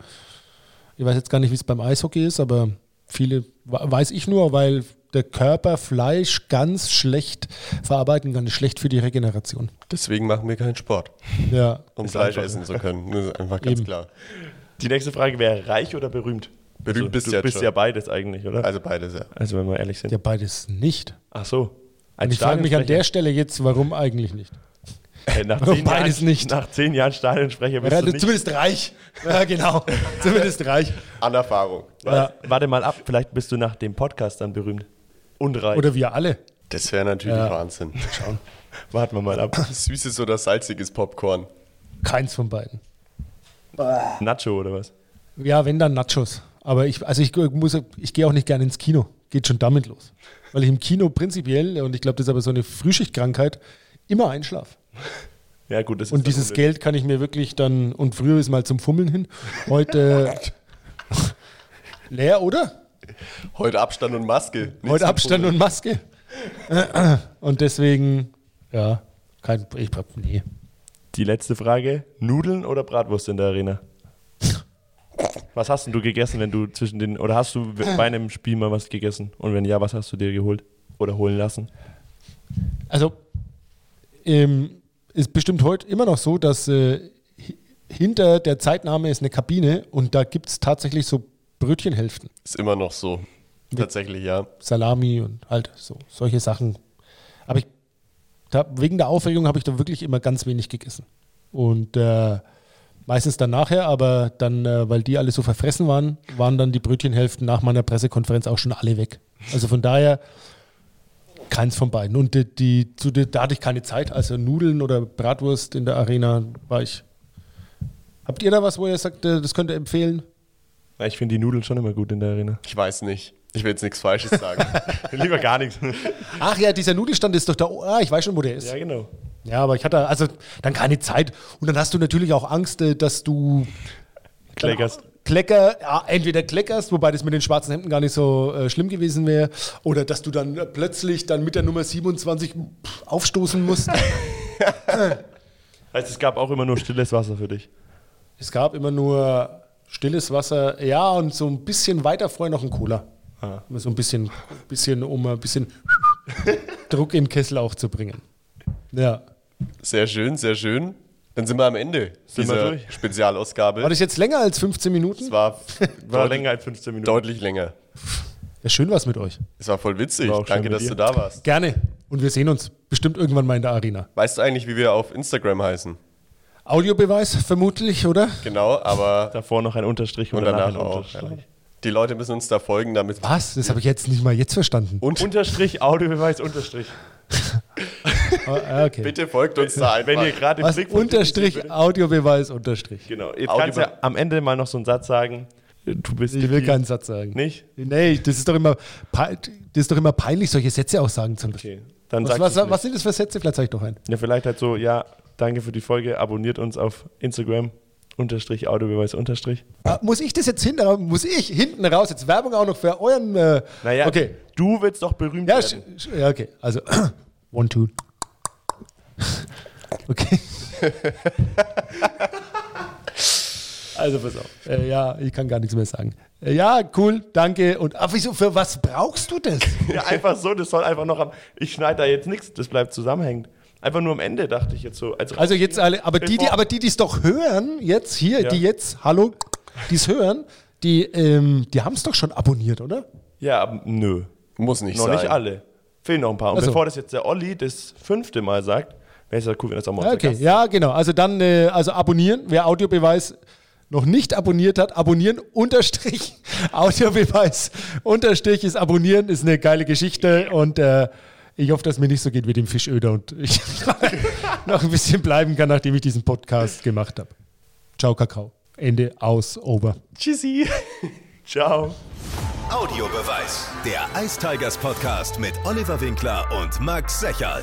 Ich 0.98 1.04
weiß 1.04 1.14
jetzt 1.16 1.30
gar 1.30 1.38
nicht, 1.40 1.50
wie 1.50 1.54
es 1.54 1.64
beim 1.64 1.80
Eishockey 1.80 2.24
ist, 2.26 2.38
aber 2.40 2.68
viele, 3.06 3.44
weiß 3.64 4.10
ich 4.10 4.28
nur, 4.28 4.52
weil 4.52 4.84
der 5.14 5.22
Körper 5.24 5.76
Fleisch 5.78 6.48
ganz 6.48 6.90
schlecht 6.90 7.48
verarbeiten 7.82 8.32
kann, 8.32 8.46
ist 8.46 8.52
schlecht 8.54 8.78
für 8.80 8.88
die 8.88 8.98
Regeneration. 8.98 9.70
Deswegen 9.90 10.26
machen 10.26 10.48
wir 10.48 10.56
keinen 10.56 10.76
Sport, 10.76 11.10
Ja. 11.50 11.80
um 11.96 12.04
Ist 12.06 12.12
Fleisch 12.12 12.36
einfach- 12.38 12.42
essen 12.44 12.64
zu 12.64 12.74
können. 12.74 13.10
Das 13.10 13.24
ist 13.26 13.40
einfach 13.40 13.60
ganz 13.60 13.78
Eben. 13.80 13.86
klar. 13.86 14.06
Die 14.80 14.88
nächste 14.88 15.12
Frage 15.12 15.38
wäre 15.38 15.66
reich 15.66 15.94
oder 15.96 16.08
berühmt? 16.08 16.50
Berühmt 16.84 17.12
bist 17.12 17.26
du 17.28 17.32
jetzt 17.32 17.42
bist 17.42 17.54
schon. 17.54 17.64
ja 17.64 17.70
beides 17.70 18.08
eigentlich, 18.08 18.46
oder? 18.46 18.64
Also 18.64 18.80
beides, 18.80 19.14
ja. 19.14 19.24
Also 19.34 19.56
wenn 19.58 19.66
wir 19.68 19.78
ehrlich 19.78 19.98
sind. 19.98 20.10
Ja, 20.10 20.18
beides 20.18 20.68
nicht. 20.68 21.14
Ach 21.30 21.44
so. 21.44 21.60
Und 21.62 21.70
Als 22.16 22.32
ich 22.34 22.38
frage 22.38 22.60
mich 22.62 22.74
an 22.76 22.86
der 22.86 23.04
Stelle 23.04 23.30
jetzt, 23.30 23.62
warum 23.64 23.92
eigentlich 23.92 24.34
nicht? 24.34 24.52
Nach 25.46 25.60
Warum 25.60 25.76
zehn 25.76 25.84
beides 25.84 26.16
Jahren, 26.18 26.24
nicht? 26.28 26.50
Nach 26.50 26.68
zehn 26.70 26.94
Jahren 26.94 27.12
Stadionsprecher 27.12 27.80
bist 27.80 27.92
Ja, 27.92 28.00
du 28.00 28.06
nicht. 28.08 28.20
zumindest 28.20 28.52
reich. 28.52 28.92
Ja, 29.24 29.44
genau. 29.44 29.84
zumindest 30.20 30.66
reich. 30.66 30.92
An 31.20 31.32
Erfahrung. 31.34 31.84
Ja. 32.04 32.32
Warte 32.48 32.66
mal 32.66 32.82
ab, 32.82 32.96
vielleicht 33.04 33.32
bist 33.32 33.52
du 33.52 33.56
nach 33.56 33.76
dem 33.76 33.94
Podcast 33.94 34.40
dann 34.40 34.52
berühmt. 34.52 34.84
Und 35.38 35.62
reich. 35.62 35.78
Oder 35.78 35.94
wir 35.94 36.12
alle. 36.12 36.38
Das 36.70 36.90
wäre 36.90 37.04
natürlich 37.04 37.36
Ja. 37.36 37.48
Wahnsinn. 37.50 37.92
Warten 38.90 39.14
wir 39.16 39.22
mal 39.22 39.38
ab. 39.38 39.54
Süßes 39.70 40.18
oder 40.18 40.36
salziges 40.38 40.90
Popcorn. 40.90 41.46
Keins 42.02 42.34
von 42.34 42.48
beiden. 42.48 42.80
Nacho 44.20 44.58
oder 44.58 44.72
was? 44.72 44.92
Ja, 45.36 45.64
wenn 45.64 45.78
dann 45.78 45.94
Nachos. 45.94 46.42
Aber 46.64 46.86
ich, 46.86 47.04
also 47.06 47.22
ich 47.22 47.34
muss, 47.34 47.76
ich 47.96 48.14
gehe 48.14 48.26
auch 48.26 48.32
nicht 48.32 48.46
gerne 48.46 48.64
ins 48.64 48.78
Kino. 48.78 49.06
Geht 49.30 49.48
schon 49.48 49.58
damit 49.58 49.86
los. 49.86 50.12
Weil 50.52 50.62
ich 50.62 50.68
im 50.68 50.78
Kino 50.78 51.08
prinzipiell, 51.08 51.80
und 51.82 51.94
ich 51.94 52.00
glaube, 52.00 52.16
das 52.16 52.26
ist 52.26 52.30
aber 52.30 52.40
so 52.40 52.50
eine 52.50 52.62
Frühschichtkrankheit, 52.62 53.58
immer 54.06 54.30
einschlafe. 54.30 54.76
Ja, 55.68 55.82
gut, 55.82 56.00
das 56.00 56.08
ist 56.08 56.12
Und 56.12 56.26
dieses. 56.26 56.52
Geld 56.52 56.80
kann 56.80 56.94
ich 56.94 57.02
mir 57.02 57.18
wirklich 57.18 57.56
dann, 57.56 57.92
und 57.92 58.14
früher 58.14 58.38
ist 58.38 58.48
mal 58.48 58.64
zum 58.64 58.78
Fummeln 58.78 59.08
hin. 59.08 59.28
Heute 59.68 60.34
leer, 62.10 62.42
oder? 62.42 62.82
Heute 63.58 63.80
Abstand 63.80 64.14
und 64.14 64.26
Maske. 64.26 64.74
Heute 64.86 65.06
Abstand 65.06 65.42
Fummeln. 65.42 65.54
und 65.54 65.58
Maske. 65.58 66.00
Und 67.40 67.60
deswegen, 67.60 68.32
ja, 68.72 69.02
kein, 69.42 69.66
ich, 69.76 69.90
nee. 70.16 70.42
Die 71.14 71.24
letzte 71.24 71.54
Frage: 71.54 72.04
Nudeln 72.20 72.64
oder 72.64 72.84
Bratwurst 72.84 73.28
in 73.28 73.36
der 73.36 73.46
Arena? 73.48 73.80
Was 75.54 75.68
hast 75.68 75.86
denn 75.86 75.92
du 75.92 76.00
gegessen, 76.00 76.40
wenn 76.40 76.50
du 76.50 76.66
zwischen 76.66 76.98
den. 76.98 77.18
Oder 77.18 77.34
hast 77.36 77.54
du 77.54 77.72
bei 77.74 78.04
einem 78.04 78.30
Spiel 78.30 78.56
mal 78.56 78.70
was 78.70 78.88
gegessen? 78.88 79.32
Und 79.38 79.54
wenn 79.54 79.64
ja, 79.64 79.80
was 79.80 79.94
hast 79.94 80.10
du 80.12 80.16
dir 80.16 80.32
geholt? 80.32 80.64
Oder 80.98 81.16
holen 81.16 81.36
lassen? 81.36 81.68
Also, 82.88 83.12
ähm, 84.24 84.82
ist 85.14 85.32
bestimmt 85.32 85.62
heute 85.62 85.86
immer 85.88 86.04
noch 86.06 86.18
so, 86.18 86.38
dass 86.38 86.68
äh, 86.68 87.10
hi- 87.38 87.56
hinter 87.90 88.40
der 88.40 88.58
Zeitnahme 88.58 89.10
ist 89.10 89.20
eine 89.20 89.30
Kabine 89.30 89.84
und 89.90 90.14
da 90.14 90.24
gibt 90.24 90.48
es 90.48 90.60
tatsächlich 90.60 91.06
so 91.06 91.22
Brötchenhälften. 91.58 92.30
Ist 92.44 92.56
immer 92.56 92.76
noch 92.76 92.92
so. 92.92 93.20
Tatsächlich, 93.74 94.24
ja. 94.24 94.46
Salami 94.58 95.20
und 95.20 95.48
halt 95.48 95.70
so 95.74 95.96
solche 96.08 96.40
Sachen. 96.40 96.78
Aber 97.46 97.58
ich, 97.58 97.66
da, 98.50 98.66
wegen 98.76 98.98
der 98.98 99.08
Aufregung 99.08 99.46
habe 99.46 99.58
ich 99.58 99.64
da 99.64 99.78
wirklich 99.78 100.02
immer 100.02 100.20
ganz 100.20 100.44
wenig 100.46 100.68
gegessen. 100.68 101.04
Und 101.52 101.96
äh, 101.96 102.38
meistens 103.06 103.36
dann 103.36 103.50
nachher, 103.50 103.86
aber 103.86 104.32
dann, 104.38 104.66
äh, 104.66 104.88
weil 104.88 105.02
die 105.02 105.18
alle 105.18 105.32
so 105.32 105.42
verfressen 105.42 105.88
waren, 105.88 106.18
waren 106.36 106.58
dann 106.58 106.72
die 106.72 106.80
Brötchenhälften 106.80 107.46
nach 107.46 107.62
meiner 107.62 107.82
Pressekonferenz 107.82 108.46
auch 108.46 108.58
schon 108.58 108.72
alle 108.72 108.96
weg. 108.96 109.20
Also 109.52 109.68
von 109.68 109.82
daher 109.82 110.20
keins 111.50 111.76
von 111.76 111.90
beiden. 111.90 112.16
Und 112.16 112.34
die, 112.34 112.44
die, 112.44 112.96
zu 112.96 113.10
der, 113.10 113.26
da 113.26 113.42
hatte 113.42 113.54
ich 113.54 113.60
keine 113.60 113.82
Zeit. 113.82 114.12
Also 114.12 114.36
Nudeln 114.36 114.80
oder 114.82 115.02
Bratwurst 115.02 115.74
in 115.74 115.84
der 115.84 115.96
Arena 115.96 116.44
war 116.68 116.82
ich. 116.82 117.04
Habt 118.24 118.42
ihr 118.42 118.50
da 118.50 118.62
was, 118.62 118.78
wo 118.78 118.86
ihr 118.86 118.96
sagt, 118.96 119.24
äh, 119.24 119.40
das 119.40 119.52
könnt 119.52 119.70
ihr 119.70 119.76
empfehlen? 119.76 120.22
Ja, 120.98 121.06
ich 121.06 121.18
finde 121.18 121.34
die 121.34 121.38
Nudeln 121.38 121.62
schon 121.62 121.76
immer 121.76 121.92
gut 121.92 122.12
in 122.12 122.20
der 122.20 122.30
Arena. 122.30 122.58
Ich 122.64 122.76
weiß 122.76 123.02
nicht. 123.02 123.34
Ich 123.54 123.64
will 123.64 123.72
jetzt 123.72 123.82
nichts 123.82 124.00
Falsches 124.00 124.30
sagen. 124.30 124.64
Lieber 125.12 125.38
gar 125.38 125.58
nichts. 125.58 125.78
Ach 126.40 126.56
ja, 126.56 126.72
dieser 126.72 126.94
Nudelstand 126.94 127.36
ist 127.36 127.48
doch 127.48 127.54
da. 127.54 127.66
Ah, 127.66 127.98
ich 128.00 128.10
weiß 128.10 128.24
schon, 128.24 128.34
wo 128.36 128.40
der 128.40 128.56
ist. 128.56 128.68
ja, 128.68 128.78
genau. 128.78 129.08
Ja, 129.44 129.62
aber 129.62 129.74
ich 129.74 129.84
hatte 129.84 130.06
also 130.06 130.26
dann 130.62 130.72
keine 130.72 130.98
Zeit. 130.98 131.32
Und 131.60 131.68
dann 131.68 131.76
hast 131.76 131.94
du 131.94 131.98
natürlich 131.98 132.32
auch 132.32 132.50
Angst, 132.50 132.80
äh, 132.80 132.94
dass 132.94 133.24
du 133.24 133.66
Kleckerst. 134.54 135.02
Klecker, 135.24 135.80
ja, 135.80 136.02
entweder 136.08 136.42
kleckerst, 136.42 136.90
wobei 136.90 137.12
das 137.12 137.22
mit 137.22 137.32
den 137.32 137.40
schwarzen 137.40 137.70
Hemden 137.70 137.88
gar 137.88 138.00
nicht 138.00 138.12
so 138.12 138.52
äh, 138.54 138.68
schlimm 138.68 138.88
gewesen 138.88 139.24
wäre, 139.24 139.50
oder 139.84 140.04
dass 140.04 140.22
du 140.22 140.32
dann 140.32 140.56
äh, 140.56 140.66
plötzlich 140.66 141.26
dann 141.26 141.44
mit 141.44 141.54
der 141.54 141.62
Nummer 141.62 141.84
27 141.84 142.54
pff, 142.84 143.02
aufstoßen 143.06 143.64
musst. 143.64 143.88
Heißt, 145.92 146.10
es 146.10 146.18
gab 146.18 146.36
auch 146.36 146.50
immer 146.50 146.64
nur 146.64 146.76
stilles 146.76 147.12
Wasser 147.12 147.36
für 147.36 147.46
dich. 147.46 147.68
es 148.38 148.50
gab 148.50 148.74
immer 148.74 148.90
nur 148.90 149.62
stilles 149.86 150.32
Wasser, 150.32 150.82
ja, 150.82 151.08
und 151.10 151.32
so 151.32 151.46
ein 151.46 151.64
bisschen 151.64 152.02
weiter 152.02 152.28
vorher 152.28 152.50
noch 152.50 152.64
ein 152.64 152.70
Cola. 152.70 153.04
Ah. 153.40 153.62
So 153.70 153.90
ein 153.90 153.94
bisschen, 153.94 154.28
bisschen, 154.66 155.04
um 155.04 155.24
ein 155.26 155.38
bisschen 155.38 155.68
Druck 156.88 157.14
in 157.14 157.24
den 157.24 157.28
Kessel 157.28 157.58
auch 157.58 157.76
zu 157.76 157.88
bringen. 157.88 158.22
Ja. 158.90 159.22
Sehr 159.82 160.06
schön, 160.06 160.36
sehr 160.36 160.54
schön. 160.54 160.94
Dann 161.34 161.46
sind 161.46 161.56
wir 161.58 161.64
am 161.64 161.76
Ende 161.76 162.12
Sind 162.26 162.46
wir 162.48 162.54
dieser 162.54 162.68
durch? 162.70 162.82
Spezialausgabe. 162.90 163.82
War 163.82 163.88
das 163.88 163.98
jetzt 164.00 164.18
länger 164.18 164.38
als 164.38 164.58
15 164.58 164.92
Minuten? 164.92 165.24
es 165.24 165.30
war, 165.30 165.52
War 166.08 166.22
deutlich, 166.24 166.28
länger 166.38 166.50
als 166.50 166.64
15 166.64 166.92
Minuten. 166.92 167.06
deutlich 167.06 167.40
länger. 167.40 167.72
Ja, 168.62 168.68
schön 168.68 168.90
was 168.90 169.06
mit 169.06 169.16
euch. 169.16 169.38
Es 169.58 169.66
war 169.68 169.78
voll 169.78 169.98
witzig. 169.98 170.28
War 170.30 170.44
Danke, 170.44 170.68
dass 170.68 170.82
dir. 170.82 170.90
du 170.90 170.94
da 170.96 171.14
warst. 171.16 171.42
Gerne. 171.42 171.74
Und 172.10 172.22
wir 172.22 172.30
sehen 172.30 172.48
uns 172.48 172.70
bestimmt 172.90 173.16
irgendwann 173.16 173.46
mal 173.46 173.56
in 173.56 173.62
der 173.62 173.72
Arena. 173.72 174.08
Weißt 174.14 174.36
du 174.38 174.42
eigentlich, 174.42 174.66
wie 174.66 174.76
wir 174.76 174.92
auf 174.92 175.14
Instagram 175.14 175.62
heißen? 175.62 175.96
Audiobeweis 176.64 177.34
vermutlich, 177.34 178.06
oder? 178.06 178.28
Genau, 178.44 178.78
aber 178.82 179.30
Davor 179.32 179.62
noch 179.62 179.74
ein 179.74 179.84
Unterstrich 179.84 180.32
und, 180.32 180.40
und 180.40 180.44
danach, 180.44 180.66
danach 180.66 180.74
ein 180.80 180.86
auch. 180.86 180.96
Unterstrich. 180.98 181.30
Ja. 181.38 181.44
Die 181.82 181.90
Leute 181.90 182.14
müssen 182.14 182.32
uns 182.32 182.46
da 182.46 182.60
folgen, 182.60 182.94
damit. 182.94 183.20
Was? 183.22 183.54
Das 183.54 183.68
habe 183.68 183.80
ich 183.80 183.84
jetzt 183.84 184.06
nicht 184.06 184.22
mal 184.22 184.32
jetzt 184.32 184.54
verstanden. 184.54 184.98
Und 185.00 185.20
Unterstrich, 185.22 185.82
Audiobeweis, 185.82 186.40
Unterstrich. 186.40 186.86
Ah, 188.46 188.84
okay. 188.86 189.02
bitte 189.02 189.26
folgt 189.28 189.58
uns 189.58 189.74
da 189.74 189.94
einfach. 189.94 190.06
Wenn 190.08 190.20
ihr 190.20 190.32
gerade 190.32 190.62
Was? 190.62 190.76
Unterstrich, 190.78 191.70
Audiobeweis, 191.70 192.50
Unterstrich. 192.50 193.06
Genau. 193.08 193.32
Jetzt 193.34 193.48
Audio- 193.48 193.60
kannst 193.62 193.76
du 193.78 193.82
ja 193.82 193.92
am 194.00 194.16
Ende 194.16 194.40
mal 194.40 194.56
noch 194.56 194.66
so 194.66 194.78
einen 194.78 194.84
Satz 194.84 195.06
sagen. 195.06 195.46
Du 195.84 196.14
bist 196.14 196.34
Ich 196.34 196.48
will 196.48 196.64
keinen 196.64 196.84
Satz 196.84 197.06
sagen. 197.06 197.32
Nicht? 197.34 197.64
Nee, 197.76 198.18
das 198.22 198.38
ist 198.38 198.48
doch 198.48 198.54
immer, 198.54 198.76
das 199.12 199.38
ist 199.74 199.90
doch 199.90 199.96
immer 199.96 200.12
peinlich, 200.12 200.50
solche 200.50 200.70
Sätze 200.70 201.00
auch 201.02 201.08
sagen 201.08 201.36
zu 201.36 201.48
müssen. 201.48 201.58
Okay. 201.58 201.80
Dann 202.08 202.24
Was, 202.24 202.36
sagst 202.38 202.56
was, 202.56 202.70
was 202.70 202.82
sind 202.82 202.94
das 202.94 203.02
für 203.02 203.12
Sätze? 203.12 203.40
Vielleicht 203.40 203.56
sag 203.56 203.64
ich 203.64 203.70
doch 203.70 203.82
einen. 203.82 203.96
Ja, 204.08 204.16
vielleicht 204.16 204.46
halt 204.46 204.58
so, 204.58 204.76
ja, 204.76 205.04
danke 205.38 205.60
für 205.60 205.72
die 205.72 205.80
Folge, 205.80 206.18
abonniert 206.20 206.58
uns 206.58 206.76
auf 206.76 207.06
Instagram, 207.18 207.70
Unterstrich, 208.16 208.68
Audiobeweis, 208.68 209.14
Unterstrich. 209.14 209.64
Ah, 209.84 209.98
muss 210.02 210.20
ich 210.20 210.32
das 210.34 210.46
jetzt 210.46 210.62
hinten 210.62 210.82
raus? 210.82 210.98
Muss 211.00 211.24
ich 211.24 211.48
hinten 211.48 211.84
raus? 211.86 212.10
Jetzt 212.10 212.28
Werbung 212.28 212.52
auch 212.54 212.66
noch 212.66 212.76
für 212.76 213.00
euren. 213.00 213.34
Äh, 213.34 213.62
Naja, 213.82 214.06
okay. 214.06 214.36
du 214.54 214.80
willst 214.82 215.02
doch 215.02 215.14
berühmt 215.14 215.48
Ja, 215.48 215.56
werden. 215.56 215.82
ja, 216.16 216.28
okay. 216.28 216.48
Also, 216.60 216.80
one, 217.50 217.68
two. 217.68 217.88
Okay. 220.08 220.38
Also, 223.96 224.18
pass 224.18 224.36
auf. 224.36 224.66
Äh, 224.66 224.88
ja, 224.88 225.16
ich 225.18 225.32
kann 225.32 225.48
gar 225.48 225.60
nichts 225.60 225.74
mehr 225.76 225.84
sagen. 225.86 226.14
Äh, 226.40 226.54
ja, 226.54 226.80
cool, 226.96 227.22
danke. 227.32 227.78
Und 227.78 227.94
ach, 227.96 228.08
wieso, 228.12 228.32
für 228.32 228.54
was 228.54 228.80
brauchst 228.80 229.30
du 229.30 229.38
das? 229.38 229.58
Ja, 229.92 230.04
einfach 230.06 230.36
so, 230.36 230.54
das 230.54 230.70
soll 230.70 230.82
einfach 230.84 231.04
noch 231.04 231.20
am. 231.20 231.30
Ich 231.58 231.72
schneide 231.74 231.98
da 231.98 232.04
jetzt 232.06 232.26
nichts, 232.26 232.52
das 232.54 232.68
bleibt 232.68 232.92
zusammenhängend. 232.94 233.48
Einfach 233.80 234.00
nur 234.00 234.12
am 234.12 234.20
Ende 234.20 234.48
dachte 234.48 234.74
ich 234.74 234.82
jetzt 234.82 234.98
so. 234.98 235.14
Als 235.18 235.36
Also 235.36 235.54
jetzt 235.54 235.78
alle, 235.78 236.04
aber 236.04 236.20
die, 236.20 236.38
die, 236.38 236.48
aber 236.48 236.64
die, 236.64 236.78
die 236.78 236.86
es 236.86 236.96
doch 236.96 237.22
hören, 237.22 237.78
jetzt 237.80 238.14
hier, 238.14 238.40
Ja. 238.42 238.48
die 238.48 238.60
jetzt, 238.60 239.04
hallo, 239.04 239.32
die 239.90 239.96
es 239.96 240.08
hören, 240.08 240.44
die, 240.82 241.02
ähm, 241.04 241.66
die 241.72 241.82
haben 241.82 241.94
es 241.94 242.02
doch 242.02 242.14
schon 242.14 242.32
abonniert, 242.32 242.80
oder? 242.80 243.04
Ja, 243.40 243.80
nö. 243.84 244.22
Muss 244.56 244.82
nicht 244.82 244.96
noch 244.98 245.06
sein. 245.06 245.16
nicht 245.16 245.28
alle. 245.30 245.62
Fehlen 246.02 246.20
noch 246.22 246.30
ein 246.30 246.36
paar. 246.38 246.52
Und 246.52 246.58
Ach 246.58 246.62
so. 246.62 246.68
bevor 246.70 246.84
das 246.86 246.94
jetzt 246.96 247.12
der 247.12 247.26
Olli 247.26 247.56
das 247.56 247.94
fünfte 248.02 248.40
Mal 248.40 248.62
sagt, 248.62 248.94
wäre 249.32 249.40
es 249.40 249.46
ja 249.46 249.54
cool, 249.62 249.70
wenn 249.70 249.76
das 249.76 249.88
auch 249.88 249.94
mal 249.94 250.12
okay, 250.12 250.36
ja, 250.38 250.66
genau. 250.66 250.90
Also 250.90 251.12
dann, 251.12 251.40
äh, 251.40 251.68
also 251.72 251.92
abonnieren, 251.92 252.42
wer 252.46 252.66
Audiobeweis 252.66 253.34
noch 253.88 254.04
nicht 254.04 254.34
abonniert 254.34 254.78
hat, 254.78 254.96
abonnieren, 254.96 255.40
Unterstrich, 255.52 256.34
Audiobeweis, 256.70 257.70
Unterstrich 258.02 258.62
ist 258.62 258.76
abonnieren, 258.76 259.28
ist 259.28 259.42
eine 259.42 259.58
geile 259.58 259.84
Geschichte 259.84 260.50
und 260.50 260.78
äh, 260.78 261.08
ich 261.56 261.70
hoffe, 261.70 261.82
dass 261.82 261.98
mir 261.98 262.08
nicht 262.08 262.22
so 262.22 262.30
geht 262.30 262.46
wie 262.46 262.52
dem 262.52 262.66
Fischöder 262.66 263.12
und 263.12 263.32
ich 263.38 263.60
noch 264.66 264.82
ein 264.82 264.90
bisschen 264.90 265.22
bleiben 265.22 265.56
kann, 265.56 265.68
nachdem 265.68 265.94
ich 265.94 266.02
diesen 266.02 266.22
Podcast 266.22 266.82
gemacht 266.82 267.18
habe. 267.18 267.28
Ciao, 267.98 268.14
Kakao. 268.14 268.52
Ende, 268.76 269.14
aus, 269.18 269.58
over. 269.58 269.96
Tschüssi. 270.18 270.66
Ciao. 271.46 271.94
Audiobeweis. 272.70 273.68
Der 273.84 274.08
Ice 274.22 274.38
Tigers 274.38 274.78
Podcast 274.78 275.38
mit 275.38 275.52
Oliver 275.64 276.00
Winkler 276.00 276.48
und 276.58 276.80
Max 276.80 277.20
Secherl. 277.20 277.62